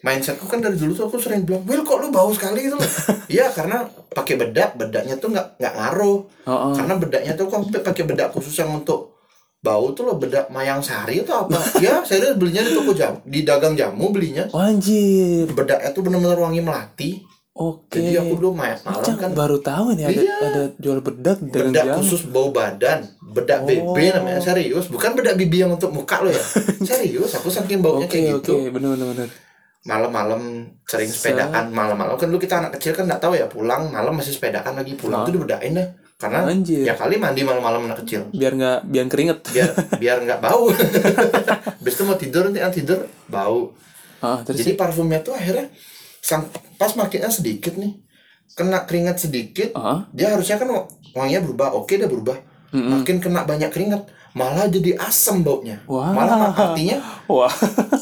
[0.01, 2.89] mindsetku kan dari dulu tuh aku sering bilang Will kok lu bau sekali gitu loh
[3.29, 6.73] iya karena pakai bedak bedaknya tuh nggak nggak ngaruh Oh, oh.
[6.73, 9.13] karena bedaknya tuh aku pakai bedak khusus yang untuk
[9.59, 13.41] bau tuh loh bedak mayang sari atau apa ya saya belinya di toko jam di
[13.41, 15.45] dagang jamu belinya Oh, anjir.
[15.47, 17.09] bedaknya tuh benar-benar wangi melati
[17.51, 17.99] Oke.
[17.99, 19.31] jadi aku dulu malam malam kan.
[19.35, 20.35] baru tahu nih ada Iya.
[20.41, 21.99] ada jual bedak di bedak jamu.
[21.99, 23.03] khusus bau badan.
[23.21, 24.39] Bedak BB namanya.
[24.39, 24.87] Serius.
[24.87, 26.39] Bukan bedak bibi yang untuk muka lo ya.
[26.89, 28.71] Serius aku saking baunya Oke, kayak oke, gitu.
[28.71, 29.29] benar benar benar.
[29.81, 30.41] malam-malam
[30.85, 32.13] sering sepedaan malam-malam.
[32.15, 34.95] Kan dulu kita anak kecil kan nggak tahu ya pulang malam masih sepedaan lagi.
[34.95, 35.87] Pulang tuh dibedain deh.
[36.15, 36.85] Karena Anjir.
[36.85, 38.29] ya kali mandi malam-malam anak kecil.
[38.29, 39.39] Biar nggak biar keringet.
[39.49, 39.69] biar
[40.01, 40.69] biar nggak bau.
[41.81, 43.73] Habis itu mau tidur nanti tidur bau.
[44.21, 45.67] Ah, terus jadi parfumnya tuh akhirnya
[46.21, 46.45] sang
[46.77, 47.97] pas makainya sedikit nih
[48.51, 50.05] kena keringat sedikit Ah.
[50.11, 50.69] dia harusnya kan
[51.11, 52.37] wanginya berubah oke dia berubah
[52.71, 56.13] makin kena banyak keringat malah jadi asam baunya Wah.
[56.13, 57.51] malah artinya wah.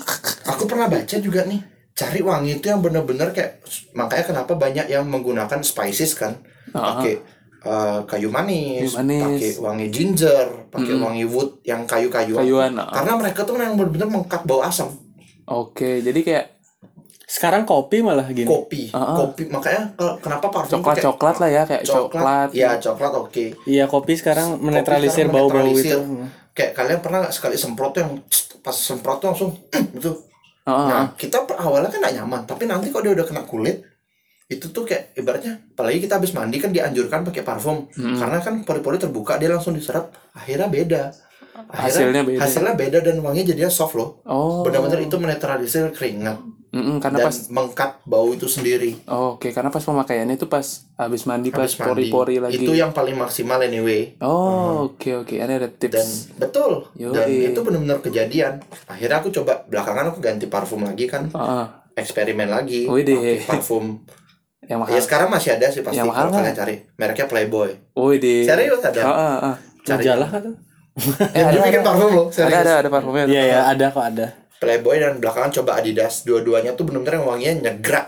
[0.51, 1.57] aku pernah baca juga nih
[1.91, 3.59] cari wangi itu yang bener-bener kayak
[3.91, 6.37] makanya kenapa banyak yang menggunakan spices kan
[6.69, 7.17] pakai
[7.59, 9.21] eh, kayu manis, Kayu manis.
[9.25, 12.87] pakai wangi ginger pakai wangi wood yang kayu-kayuan Kayuan, ah.
[12.89, 14.91] karena mereka tuh yang bener-bener mengkat bau asam
[15.43, 16.45] Oke, jadi kayak
[17.29, 18.49] sekarang kopi malah gini.
[18.49, 19.53] Kopi kopi.
[19.53, 22.49] Makanya kenapa parfum coklat kayak coklat lah ya kayak coklat.
[22.57, 23.45] ya coklat oke.
[23.69, 26.25] Iya kopi sekarang menetralisir bau-bau itu.
[26.57, 28.13] Kayak kalian pernah nggak sekali semprot tuh yang
[28.65, 29.53] pas semprot tuh langsung
[29.95, 30.25] gitu.
[30.65, 33.81] Ah, ah, Nah, kita awalnya kan gak nyaman, tapi nanti kalau dia udah kena kulit,
[34.45, 39.01] itu tuh kayak ibaratnya, apalagi kita habis mandi kan dianjurkan pakai parfum, karena kan pori-pori
[39.01, 41.03] terbuka dia langsung diserap, akhirnya beda.
[41.73, 42.39] Hasilnya beda.
[42.45, 44.21] Hasilnya beda dan wanginya jadinya soft loh.
[44.29, 44.61] Oh.
[44.61, 46.37] Benar-benar itu menetralisir keringat
[46.69, 48.93] Mm-mm, karena dan pas mengkat bau itu sendiri.
[49.05, 50.61] oh, Oke, karena pas pemakaiannya itu pas
[50.95, 51.89] habis mandi pas Habis mandi.
[52.07, 52.61] pori-pori lagi.
[52.61, 54.13] Itu yang paling maksimal anyway.
[54.19, 55.33] Oh, oke oke.
[55.33, 56.37] Ini ada Dan tips.
[56.37, 56.85] betul.
[56.93, 57.09] Yoi.
[57.09, 58.61] Dan itu benar-benar kejadian.
[58.85, 61.65] Akhirnya aku coba belakangan aku ganti parfum lagi kan, Ah, ah.
[61.93, 62.85] eksperimen lagi.
[62.85, 63.17] Widih.
[63.17, 64.05] pakai parfum
[64.69, 64.93] yang mahal.
[64.93, 66.75] Ya sekarang masih ada sih pasti Yang mahal kalau kalian cari.
[66.95, 67.69] Mereknya Playboy.
[67.93, 69.01] Oh, di Serius ada.
[69.01, 69.55] Ah, ah, ah.
[69.81, 70.05] Cari.
[70.05, 70.43] majalah kan
[70.99, 72.59] Eh, Dia ada, bikin ada, parfum loh, ada, serius.
[72.59, 73.23] ada, ada parfumnya.
[73.25, 74.27] iya ya ada kok ada
[74.59, 76.21] Playboy dan belakangan coba Adidas.
[76.21, 78.07] Dua-duanya tuh benar-benar yang wanginya nyegrak.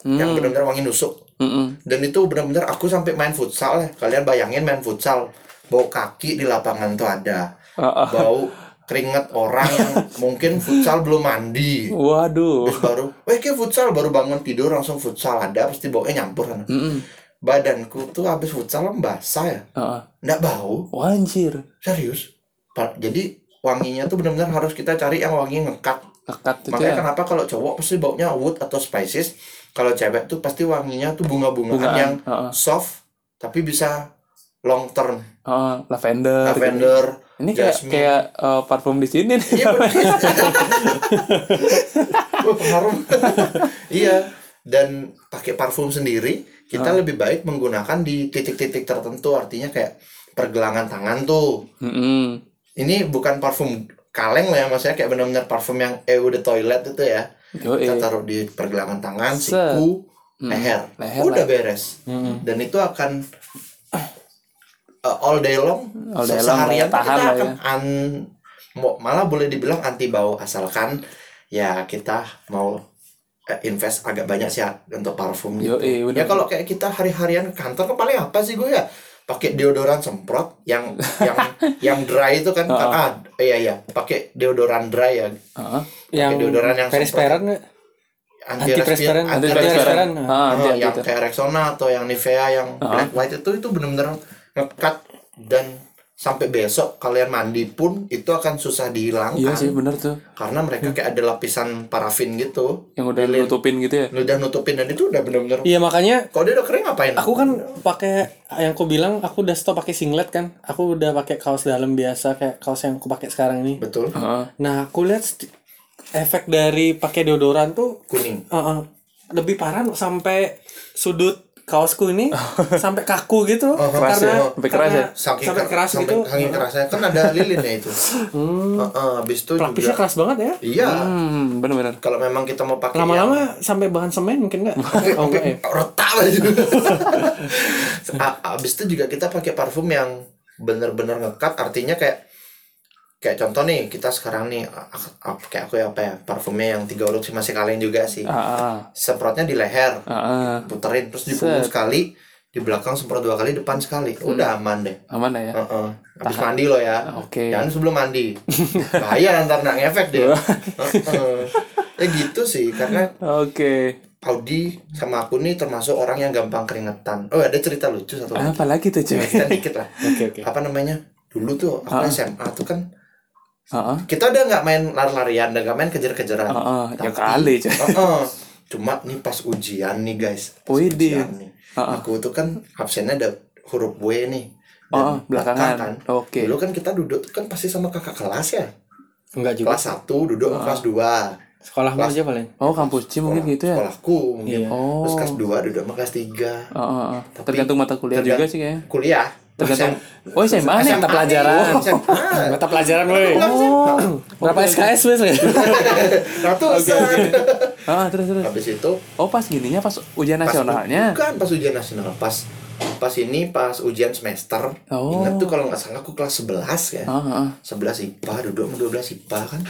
[0.00, 0.36] Yang Hmm.
[0.38, 1.26] benar-benar wangi nusuk.
[1.38, 1.82] Mm-mm.
[1.82, 3.88] Dan itu benar-benar aku sampai main futsal ya.
[3.92, 5.30] Kalian bayangin main futsal.
[5.66, 7.58] Bau kaki di lapangan tuh ada.
[7.74, 8.06] Ah.
[8.08, 8.46] Bau
[8.88, 9.92] keringet orang yang
[10.24, 12.64] mungkin futsal belum mandi Waduh.
[12.64, 16.64] terus baru eh kayak futsal baru bangun tidur langsung futsal ada pasti baunya nyampur kan
[16.64, 16.96] Mm-mm.
[17.38, 20.00] badanku tuh habis futsal basah ya Heeh.
[20.24, 21.68] nggak bau Wah, anjir.
[21.78, 22.32] serius
[22.96, 26.98] jadi wanginya tuh benar-benar harus kita cari yang wangi ngekat Kekat itu makanya ya.
[26.98, 29.34] kenapa kalau cowok pasti baunya wood atau spices
[29.70, 32.50] kalau cewek tuh pasti wanginya tuh bunga-bungaan Bungaan, yang heeh.
[32.50, 33.02] soft
[33.36, 34.12] tapi bisa
[34.60, 36.44] long term Heeh, lavender.
[36.44, 36.52] gitu.
[36.52, 37.04] lavender
[37.38, 37.92] Ini kayak jasmine.
[37.94, 39.50] kayak eh, parfum di sini nih.
[39.54, 39.70] Iya
[43.90, 44.16] iya.
[44.60, 44.88] Dan
[45.30, 49.32] pakai parfum sendiri, kita lebih baik menggunakan di titik-titik tertentu.
[49.32, 49.96] Artinya kayak
[50.34, 51.64] pergelangan tangan tuh.
[51.80, 52.42] Mm-mm.
[52.78, 57.02] Ini bukan parfum kaleng lah ya, maksudnya kayak benar-benar parfum yang EU the toilet itu
[57.02, 57.26] ya.
[57.58, 57.82] Yoi.
[57.82, 60.06] Kita taruh di pergelangan tangan, siku,
[60.38, 60.86] leher.
[60.94, 61.48] Leher Udah lah.
[61.48, 62.06] beres.
[62.44, 63.26] Dan itu akan
[65.02, 67.54] uh, all day long, All day long seharian lah, tahan kita akan ya.
[67.66, 68.26] an-
[68.78, 71.02] malah boleh dibilang anti bau asalkan
[71.50, 72.22] ya kita
[72.54, 72.78] mau
[73.50, 75.74] eh, invest agak banyak sih ya untuk parfum gitu.
[75.74, 76.22] Yoi, bener.
[76.22, 78.86] Ya kalau kayak kita hari-harian kantor kan paling apa sih gue ya?
[79.28, 81.36] Pakai deodoran semprot yang yang
[81.92, 85.82] yang dry itu kan ah iya iya pakai deodoran dry ya Heeh.
[86.16, 87.60] yang deodoran yang perisperan nggak
[88.48, 89.28] anti-respiran Antiperspiran.
[89.28, 90.08] Antiperspiran.
[90.08, 90.08] Antiperspiran.
[90.24, 94.16] Ah, Oh, anti yang kayak Rexona atau yang Nivea yang black white itu itu benar-benar
[94.56, 94.96] ngekat
[95.44, 95.64] dan
[96.18, 99.38] sampai besok kalian mandi pun itu akan susah dihilangkan.
[99.38, 100.18] Iya sih bener tuh.
[100.34, 102.90] karena mereka kayak ada lapisan parafin gitu.
[102.98, 104.06] Yang udah nutupin gitu ya.
[104.10, 107.14] udah nutupin dan itu udah benar-benar iya makanya kalau dia udah kering ngapain?
[107.14, 107.48] aku kan
[107.86, 110.58] pakai yang aku bilang aku udah stop pakai singlet kan.
[110.66, 113.78] Aku udah pakai kaos dalam biasa kayak kaos yang aku pakai sekarang ini.
[113.78, 114.10] Betul.
[114.10, 114.42] Heeh.
[114.58, 115.22] nah aku lihat
[116.18, 118.42] efek dari pakai deodoran tuh kuning.
[118.50, 118.78] Uh, uh,
[119.30, 120.58] lebih parah sampai
[120.98, 122.32] sudut kaosku ini
[122.82, 123.76] sampai kaku gitu.
[123.76, 124.40] Keras karena ya?
[124.48, 125.06] Sampai keras karena ya?
[125.14, 126.18] sampai ke- keras sampai gitu.
[126.26, 126.84] saking kerasnya.
[126.88, 127.90] Kan ada lilinnya itu?
[128.32, 130.52] Heeh, habis itu lapisnya juga keras banget ya?
[130.60, 130.88] Iya.
[130.98, 131.94] Hmm, bener-bener.
[131.98, 134.76] kalau memang kita mau pakai yang- lama-lama sampai bahan semen mungkin nggak?
[135.18, 135.54] Oh enggak ya?
[135.60, 136.38] retak aja
[138.18, 140.24] A- abis itu juga kita pakai parfum yang
[140.56, 142.26] bener-bener ngekat artinya kayak
[143.18, 144.62] kayak contoh nih kita sekarang nih
[145.50, 148.78] kayak aku ya apa ya parfumnya yang tiga urut sih masih kaleng juga sih Ah,
[148.94, 150.54] semprotnya di leher ah, ah.
[150.70, 152.14] puterin terus di punggung sekali
[152.48, 155.52] di belakang semprot dua kali depan sekali udah aman deh aman ya.
[155.52, 155.88] Heeh.
[156.18, 157.14] Habis mandi lo ya.
[157.14, 157.54] Oke.
[157.54, 158.34] Jangan sebelum mandi.
[159.04, 160.34] Bahaya ntar nak ngefek dia.
[160.34, 161.38] Heeh.
[161.98, 164.02] ya gitu sih karena Oke.
[164.26, 167.30] Audi sama aku nih termasuk orang yang gampang keringetan.
[167.30, 168.50] Oh ada cerita lucu satu lagi.
[168.50, 169.22] Apa lagi tuh cuy?
[169.22, 169.86] Cerita dikit lah.
[170.10, 170.98] oke oke Apa namanya?
[171.30, 172.82] Dulu tuh aku SMA tuh kan
[173.68, 173.96] Heeh.
[174.06, 176.48] kita udah nggak main lari-larian, udah nggak main kejar-kejaran.
[176.48, 177.54] Heeh, yang Tapi- kali.
[177.60, 178.20] Heeh.
[178.68, 180.56] Cuma nih pas ujian nih guys.
[180.60, 181.20] Pas Widih.
[181.20, 181.50] ujian nih.
[181.74, 183.28] Aku tuh kan absennya ada
[183.66, 184.46] huruf W nih.
[184.88, 185.76] Dan Oh, belakangan.
[185.76, 186.12] belakang kan.
[186.16, 186.40] Oke.
[186.42, 188.66] Dulu kan kita duduk tuh kan pasti sama kakak kelas ya.
[189.30, 191.12] enggak juga Kelas 1 duduk sama kelas 2.
[191.60, 193.76] sekolahmu aja paling Oh, kampus C mungkin gitu ya.
[193.76, 194.60] Sekolahku mungkin.
[194.64, 194.68] Iya.
[194.70, 195.04] Oh.
[195.04, 196.52] Terus kelas 2 duduk sama kelas 3.
[196.66, 197.20] Heeh, heeh.
[197.42, 198.80] Tergantung mata kuliah juga sih kayaknya.
[198.86, 199.28] Kuliah.
[199.58, 199.98] Tergantung.
[200.32, 200.92] Oh, SMA nih.
[200.94, 201.62] Mata pelajaran.
[202.54, 204.22] mata pelajaran woi Oh.
[204.38, 205.20] berapa SKS wes
[206.46, 207.18] Ratusan.
[207.84, 208.44] Ah, terus terus.
[208.44, 211.10] Habis itu Oh, pas gininya pas ujian nasionalnya.
[211.10, 212.34] bukan pas ujian nasional, pas
[212.98, 214.70] pas ini pas ujian semester.
[214.88, 215.18] Oh.
[215.18, 216.62] Ingat tuh kalau nggak salah aku kelas 11
[216.94, 217.04] ya.
[217.04, 217.48] Heeh, heeh.
[217.60, 219.62] 11 IPA duduk sama 12 IPA kan.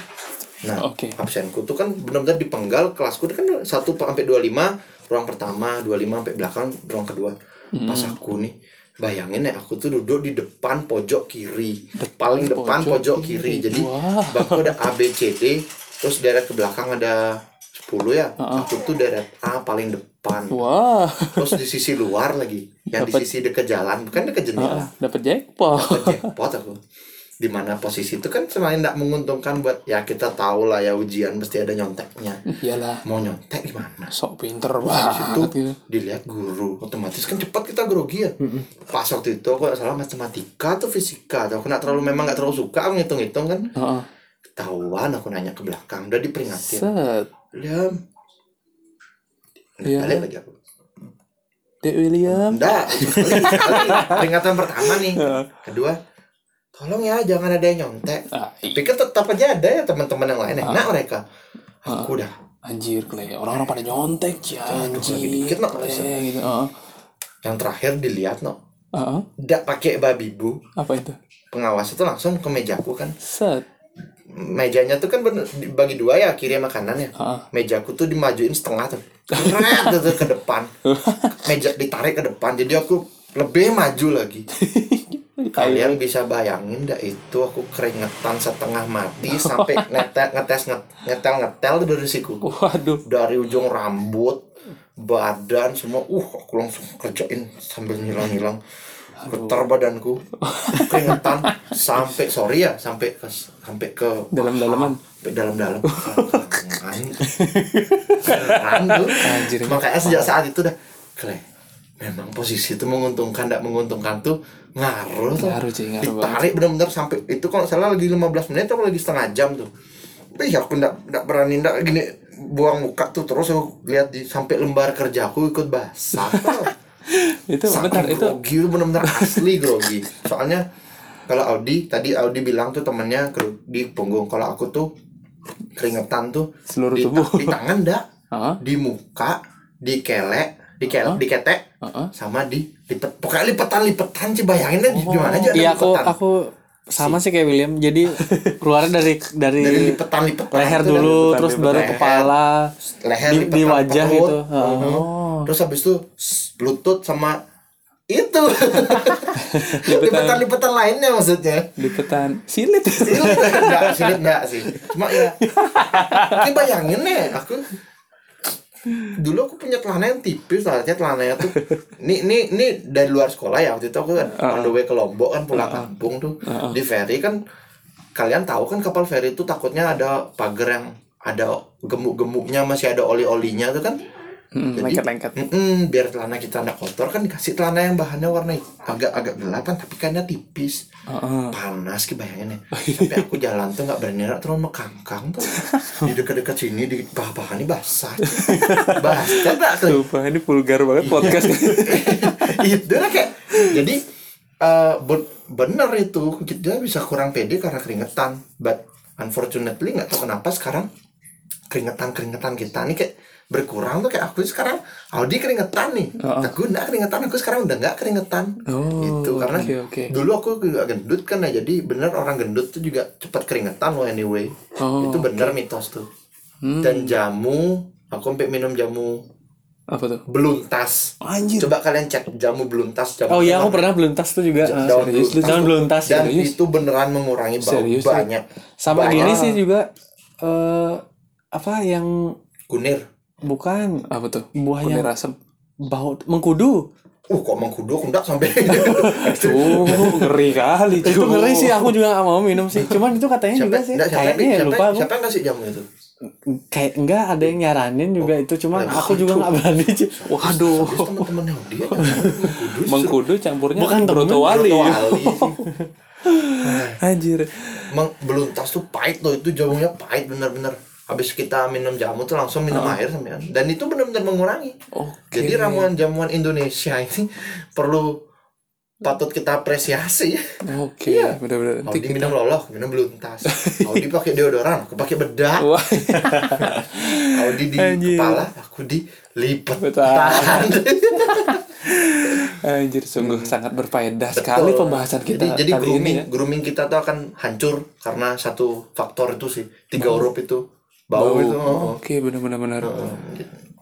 [0.59, 1.07] Nah, Oke.
[1.15, 4.77] absenku tuh kan benar-benar dipenggal kelasku tuh kan 1 sampai 25,
[5.07, 7.33] ruang pertama, 25 sampai belakang, ruang kedua.
[7.71, 8.53] Pas aku nih
[8.99, 11.87] Bayangin ya aku tuh duduk di depan pojok kiri,
[12.19, 13.63] paling depan pojok kiri.
[13.63, 14.27] Jadi Wah.
[14.35, 15.63] bangku ada A B C D,
[16.03, 17.39] terus deret ke belakang ada
[17.87, 18.35] 10 ya.
[18.35, 20.51] Aku tuh deret A paling depan.
[20.51, 21.07] Wah.
[21.07, 24.83] Terus di sisi luar lagi, yang di sisi dekat jalan, bukan dekat jendela.
[24.83, 25.79] Ah, dapat jackpot.
[25.79, 26.75] Dapat jackpot aku
[27.39, 31.39] di mana posisi itu kan semakin tidak menguntungkan buat ya kita tahu lah ya ujian
[31.39, 33.07] mesti ada nyonteknya Iyalah.
[33.07, 35.73] mau nyontek gimana Sok pinter itu banget gitu.
[35.87, 38.35] dilihat guru otomatis kan cepat kita grogi ya
[38.85, 42.37] pas waktu itu aku nggak salah matematika atau fisika atau aku nggak terlalu memang nggak
[42.37, 44.01] terlalu suka aku ngitung-ngitung kan Heeh.
[44.43, 47.27] ketahuan aku nanya ke belakang udah diperingatin Set.
[47.55, 47.95] Liam
[49.79, 50.03] Iya.
[50.03, 50.53] balik lagi aku
[51.79, 52.59] Dek William.
[52.59, 52.91] Enggak,
[54.19, 55.15] peringatan pertama nih.
[55.63, 55.95] Kedua,
[56.79, 58.31] tolong ya jangan ada yang nyontek.
[58.31, 61.27] Ah, Pikir tetap aja ada ya teman-teman yang lain enak mereka.
[61.83, 63.33] Aku udah Anjir, Clay.
[63.39, 64.63] Orang-orang pada nyontek, ya.
[64.67, 65.17] Anjir.
[65.19, 65.69] dikit, no.
[65.79, 66.43] Gitu.
[67.43, 68.63] Yang terakhir dilihat no.
[68.93, 69.21] Heeh.
[69.43, 70.59] Tidak pakai babi bu.
[70.75, 71.15] Apa itu?
[71.49, 73.11] Pengawas itu langsung ke mejaku kan.
[73.17, 73.65] Set.
[74.29, 75.25] Mejanya tuh kan
[75.59, 77.11] dibagi dua ya kiri sama kanan ya.
[77.15, 77.39] Heeh.
[77.55, 79.03] Mejaku tuh dimajuin setengah tuh.
[79.29, 80.63] Keret tuh ke depan.
[81.49, 82.59] Meja ditarik ke depan.
[82.59, 83.07] Jadi aku
[83.39, 84.43] lebih maju lagi.
[85.49, 91.75] kalian bisa bayangin dah itu aku keringetan setengah mati sampai ngetel ngetes nget- ngetel ngetel
[91.85, 92.99] dari siku Waduh.
[93.07, 94.43] dari ujung rambut
[94.93, 98.59] badan semua uh aku langsung kerjain sambil ngilang-ngilang
[99.31, 100.19] getar badanku
[100.87, 104.95] keringetan sampai sorry ya sampai ke sampai ke Dalam-dalaman.
[104.95, 105.83] sampai dalam-dalam.
[109.29, 109.61] Anjir.
[109.67, 110.75] makanya sejak saat itu dah
[111.15, 111.35] Kle,
[111.99, 114.39] memang posisi itu menguntungkan tidak menguntungkan tuh
[114.79, 115.51] ngaruh tuh.
[115.51, 119.27] Ngaruh, Ci, ngaruh ditarik benar-benar sampai itu kalau salah lagi 15 menit atau lagi setengah
[119.35, 119.67] jam tuh.
[120.39, 122.03] Ih, aku ndak ndak berani ndak gini
[122.39, 126.31] buang muka tuh terus aku lihat di sampai lembar kerjaku ikut basah.
[127.49, 130.05] Itu Saking itu grogi benar-benar asli grogi.
[130.29, 130.69] Soalnya
[131.25, 133.33] kalau Audi tadi Audi bilang tuh temennya
[133.65, 134.93] di punggung kalau aku tuh
[135.73, 137.25] keringetan tuh Seluruh di, tubuh.
[137.41, 138.55] di tangan dak Heeh.
[138.61, 139.41] di muka
[139.81, 141.59] di kelek di kelek di ketek
[142.11, 146.05] Sama di lipet pokoknya lipetan lipetan sih bayangin deh gimana aja ada Iya aku lipetan.
[146.09, 146.31] aku
[146.85, 147.73] sama sih kayak William.
[147.77, 148.09] Jadi
[148.61, 151.91] keluarnya dari dari, dari lipetan lipetan leher dulu, lipetan- terus baru leher.
[151.91, 152.47] kepala,
[153.03, 154.17] leher di, lipetan di wajah perut.
[154.17, 154.37] gitu.
[154.45, 154.75] Heeh.
[154.75, 155.45] Mhm.
[155.45, 155.95] terus habis itu
[156.59, 157.31] lutut sama
[158.05, 158.43] itu
[160.03, 162.83] lipetan-lipetan lainnya maksudnya lipetan silit.
[162.83, 165.29] silit enggak silit enggak sih cuma ya
[166.43, 167.61] ini bayangin nih aku
[169.19, 171.51] dulu aku punya celana yang tipis soalnya celananya tuh
[171.99, 174.95] ini ini ini dari luar sekolah ya waktu itu aku kan on the way ke
[174.95, 176.39] Lombok kan pulang kampung tuh
[176.71, 177.43] di ferry kan
[178.15, 180.87] kalian tahu kan kapal ferry itu takutnya ada pagar yang
[181.23, 183.95] ada gemuk-gemuknya masih ada oli-olinya tuh kan
[184.49, 185.33] Hmm, Jadi, lengket-lengket.
[185.37, 189.75] mm-mm, biar celana kita nggak kotor kan dikasih celana yang bahannya warna agak agak gelapan
[189.77, 190.89] tapi kainnya tipis.
[191.05, 191.53] Heeh.
[191.53, 192.59] panas ki bayangin ya.
[192.97, 195.45] Sampai aku jalan tuh nggak berani nak terlalu mekangkang tuh.
[196.09, 198.17] Di dekat-dekat sini di ini basah.
[199.05, 199.89] Basah nggak tuh?
[200.01, 201.49] Sumpah ini vulgar banget podcast.
[202.65, 203.31] itu lah kayak
[203.77, 203.95] jadi
[205.05, 208.41] ben- bener itu kita bisa kurang pede karena keringetan.
[208.57, 208.89] But
[209.21, 210.89] unfortunately nggak tahu kenapa sekarang
[211.69, 212.89] keringetan keringetan kita.
[212.89, 213.13] Nih kayak
[213.49, 214.77] berkurang tuh kayak aku sekarang
[215.11, 219.75] Audi keringetan nih aku nggak keringetan aku sekarang udah nggak keringetan Oh, itu karena oke,
[219.89, 220.03] oke.
[220.13, 224.05] dulu aku juga gendut kan ya jadi bener orang gendut tuh juga cepat keringetan loh
[224.05, 226.05] anyway Oh, itu bener mitos tuh
[226.61, 229.25] dan jamu aku sampai minum jamu
[229.87, 230.21] Apa tuh?
[230.29, 231.65] beluntas Anjir.
[231.65, 234.67] coba kalian cek jamu beluntas jamu Oh iya aku pernah beluntas tuh juga.
[234.67, 235.65] Eh, daun serius, beluntas daun tuh.
[235.65, 236.45] beluntas, dan serius.
[236.51, 238.43] itu beneran mengurangi bau Serius, banyak
[238.77, 239.13] Sama Banyak.
[239.15, 239.97] gini sih juga
[240.39, 240.95] eh
[241.49, 242.37] apa yang
[242.67, 243.09] kunir
[243.41, 244.43] bukan Apa tuh?
[244.53, 245.33] buahnya Kunir asem.
[245.77, 246.91] bau mengkudu.
[247.25, 248.49] uh kok mengkudu aku nggak sampai
[249.43, 249.85] Tuh,
[250.17, 250.99] ngeri kali.
[250.99, 251.29] Itu cuy.
[251.29, 252.83] ngeri sih aku juga gak mau minum sih.
[252.85, 253.95] Cuman itu katanya siapa juga sih.
[253.95, 254.97] enggak, siapa, Kayaknya ya siapa, lupa aku.
[254.97, 255.83] siapa yang kasih jamu itu
[256.67, 259.87] Kayak enggak ada yang nyaranin juga itu cuman Lah, aku juga nggak berani.
[259.89, 260.07] Ci.
[260.27, 260.83] Waduh.
[260.83, 264.11] Habis teman-temannya dia mengkudu Mengkudu campurnya Bukan temen.
[264.19, 264.71] Broto Wali.
[264.73, 265.23] Wali.
[267.05, 267.47] Anjir.
[267.89, 270.75] Emang beluntas tuh pahit loh itu jamunya pahit bener-bener
[271.09, 273.41] habis kita minum jamu tuh langsung minum air sampean.
[273.49, 274.77] Dan itu benar-benar mengurangi.
[274.93, 275.41] Oke.
[275.41, 277.25] jadi ramuan jamuan Indonesia ini
[277.77, 278.29] perlu
[278.99, 280.35] patut kita apresiasi.
[280.77, 281.39] Oke, Iya.
[281.39, 281.87] benar-benar.
[281.87, 283.47] Audi minum loloh minum beluntas
[283.87, 285.63] Audi pakai deodoran aku pakai bedak.
[287.41, 288.19] Audi di Anjir.
[288.19, 289.07] kepala aku di
[289.95, 290.67] tangan.
[292.59, 296.25] Anjir sungguh sangat berfaedah sekali pembahasan kita jadi, jadi kali grooming ini ya.
[296.27, 299.65] grooming kita tuh akan hancur karena satu faktor itu sih.
[299.87, 300.67] Tiga huruf itu
[301.09, 301.41] bau, Bau.
[301.41, 301.97] itu oh.
[301.97, 302.83] Oke, benar-benar benar.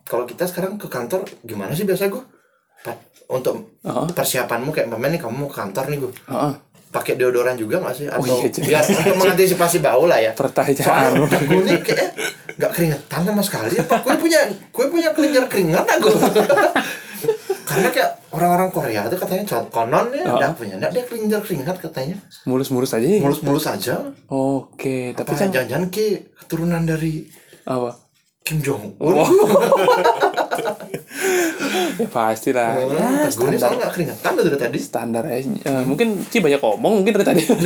[0.06, 2.22] kalau kita sekarang ke kantor gimana sih biasa gue
[3.26, 4.06] untuk Heeh.
[4.14, 6.52] persiapanmu kayak pemain nih kamu mau ke kantor nih gue Heeh.
[6.94, 8.62] pakai deodoran juga nggak sih atau iya, Cik.
[8.62, 10.78] biar untuk mengantisipasi bau lah ya Pertanyaan.
[11.18, 12.10] soalnya gue nih kayak
[12.56, 16.08] nggak keringetan sama sekali apa gue punya gue punya kelenjar keringat aku
[17.66, 20.36] karena kayak orang-orang Korea tuh katanya konon ya Oh.
[20.36, 23.02] nggak punya nggak dia kelenjar keringat katanya Mulus-mulus aja.
[23.02, 23.18] ya?
[23.18, 23.94] mulus-mulus aja
[24.28, 26.06] Oke, tapi apa kan jangan-jangan ke
[26.36, 27.26] keturunan dari
[27.64, 27.96] apa?
[28.40, 29.14] Kim Jong Un
[31.96, 32.76] Ya pasti lah.
[32.76, 35.24] Ya, gue nih soalnya nggak keringetan loh dari tadi standar.
[35.26, 35.42] Eh,
[35.82, 37.42] mungkin Ci banyak ngomong mungkin dari tadi.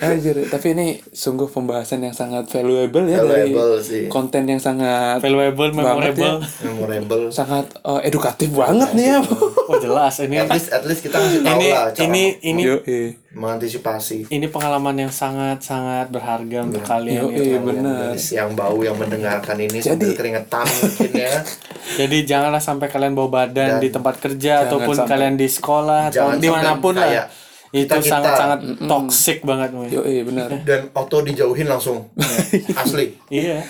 [0.00, 4.02] Anjir, tapi ini sungguh pembahasan yang sangat valuable ya Valuable dari sih.
[4.06, 5.84] konten yang sangat Valuable, banget ya.
[5.84, 6.36] memorable.
[6.62, 9.20] memorable sangat eh, edukatif banget nih ya.
[9.66, 12.62] Oh jelas ini at least at least kita ngasih tahu ini lah cara ini ini
[13.30, 17.20] mengantisipasi ini pengalaman yang sangat sangat berharga untuk kalian.
[17.20, 18.10] Yo, eh, benar.
[18.16, 21.34] Yang bau yang mendengarkan ini sambil keringetan mungkin ya
[22.00, 26.10] Jadi janganlah sampai kalian bawa badan Dan di tempat kerja ataupun sampai- kalian di sekolah
[26.10, 27.26] atau di mana pun lah.
[27.70, 29.70] Itu sangat-sangat toxic banget.
[29.88, 30.50] Yo, eh, benar.
[30.68, 32.10] dan auto dijauhin langsung
[32.82, 33.62] asli Iya.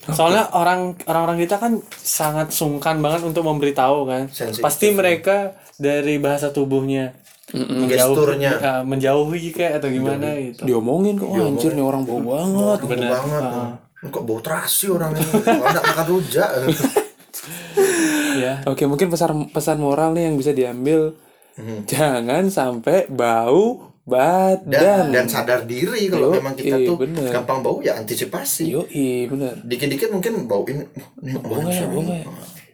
[0.00, 4.22] Soalnya orang orang-orang kita kan sangat sungkan banget untuk memberitahu kan.
[4.28, 4.62] Sensitif.
[4.62, 7.12] Pasti mereka dari bahasa tubuhnya
[7.50, 8.52] menjauh, Gesturnya.
[8.56, 10.62] eh, menjauhi kayak atau gimana gitu.
[10.64, 13.42] diomongin kok "Wah, anjir nih orang bau banget Bau banget.
[14.00, 15.26] Kok bau terasi orang ini.
[15.44, 16.48] Makan rujak.
[18.30, 18.62] Ya.
[18.64, 21.18] Oke, mungkin pesan pesan moral nih yang bisa diambil
[21.60, 21.80] Hmm.
[21.84, 25.04] jangan sampai bau Dan, badan.
[25.14, 27.30] dan sadar diri kalau Yo, memang kita iya, tuh bener.
[27.30, 28.72] gampang bau ya antisipasi.
[28.74, 29.54] Yoi, bener.
[29.62, 30.82] Dikit-dikit mungkin bau ini.
[30.82, 32.26] "Oh, ini Bau ya, bau nggak ya?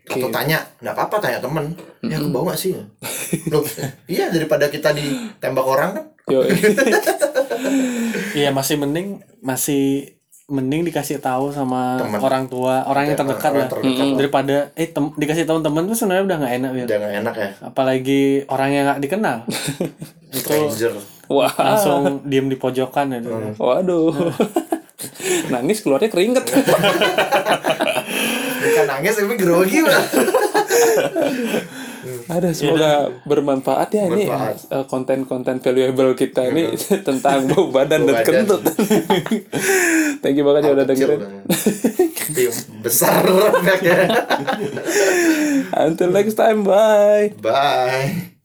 [0.06, 1.66] Atau tanya, nggak apa-apa tanya temen.
[2.06, 2.72] Ya aku bau nggak sih?
[3.52, 3.60] Loh,
[4.06, 6.04] iya daripada kita ditembak orang kan.
[8.36, 10.15] Iya masih mending masih
[10.46, 12.22] mending dikasih tahu sama Temen.
[12.22, 13.68] orang tua, orang yang Ya, terdekat orang lah.
[13.68, 14.14] terdekat lah.
[14.14, 16.86] Daripada eh tem- dikasih tahu temen tuh sebenarnya udah nggak enak Wil.
[16.86, 17.50] Udah nggak enak ya.
[17.64, 19.36] Apalagi orang yang nggak dikenal.
[20.30, 20.92] itu Stranger.
[21.26, 23.18] Wah, langsung diem di pojokan ya.
[23.56, 24.14] waduh.
[25.52, 26.46] Nangis keluarnya keringet.
[28.56, 30.02] Bukan nangis tapi grogi lah.
[32.26, 32.92] Ada semoga
[33.22, 34.56] bermanfaat ya ini Bermanfaat.
[34.68, 36.74] eh, konten-konten valuable kita ini
[37.08, 38.32] tentang bau badan Bau dan badan.
[38.42, 38.60] kentut.
[40.22, 41.20] Thank you banget ya udah dengerin.
[42.80, 43.22] besar.
[45.76, 47.32] Until next time, bye.
[47.38, 48.35] Bye.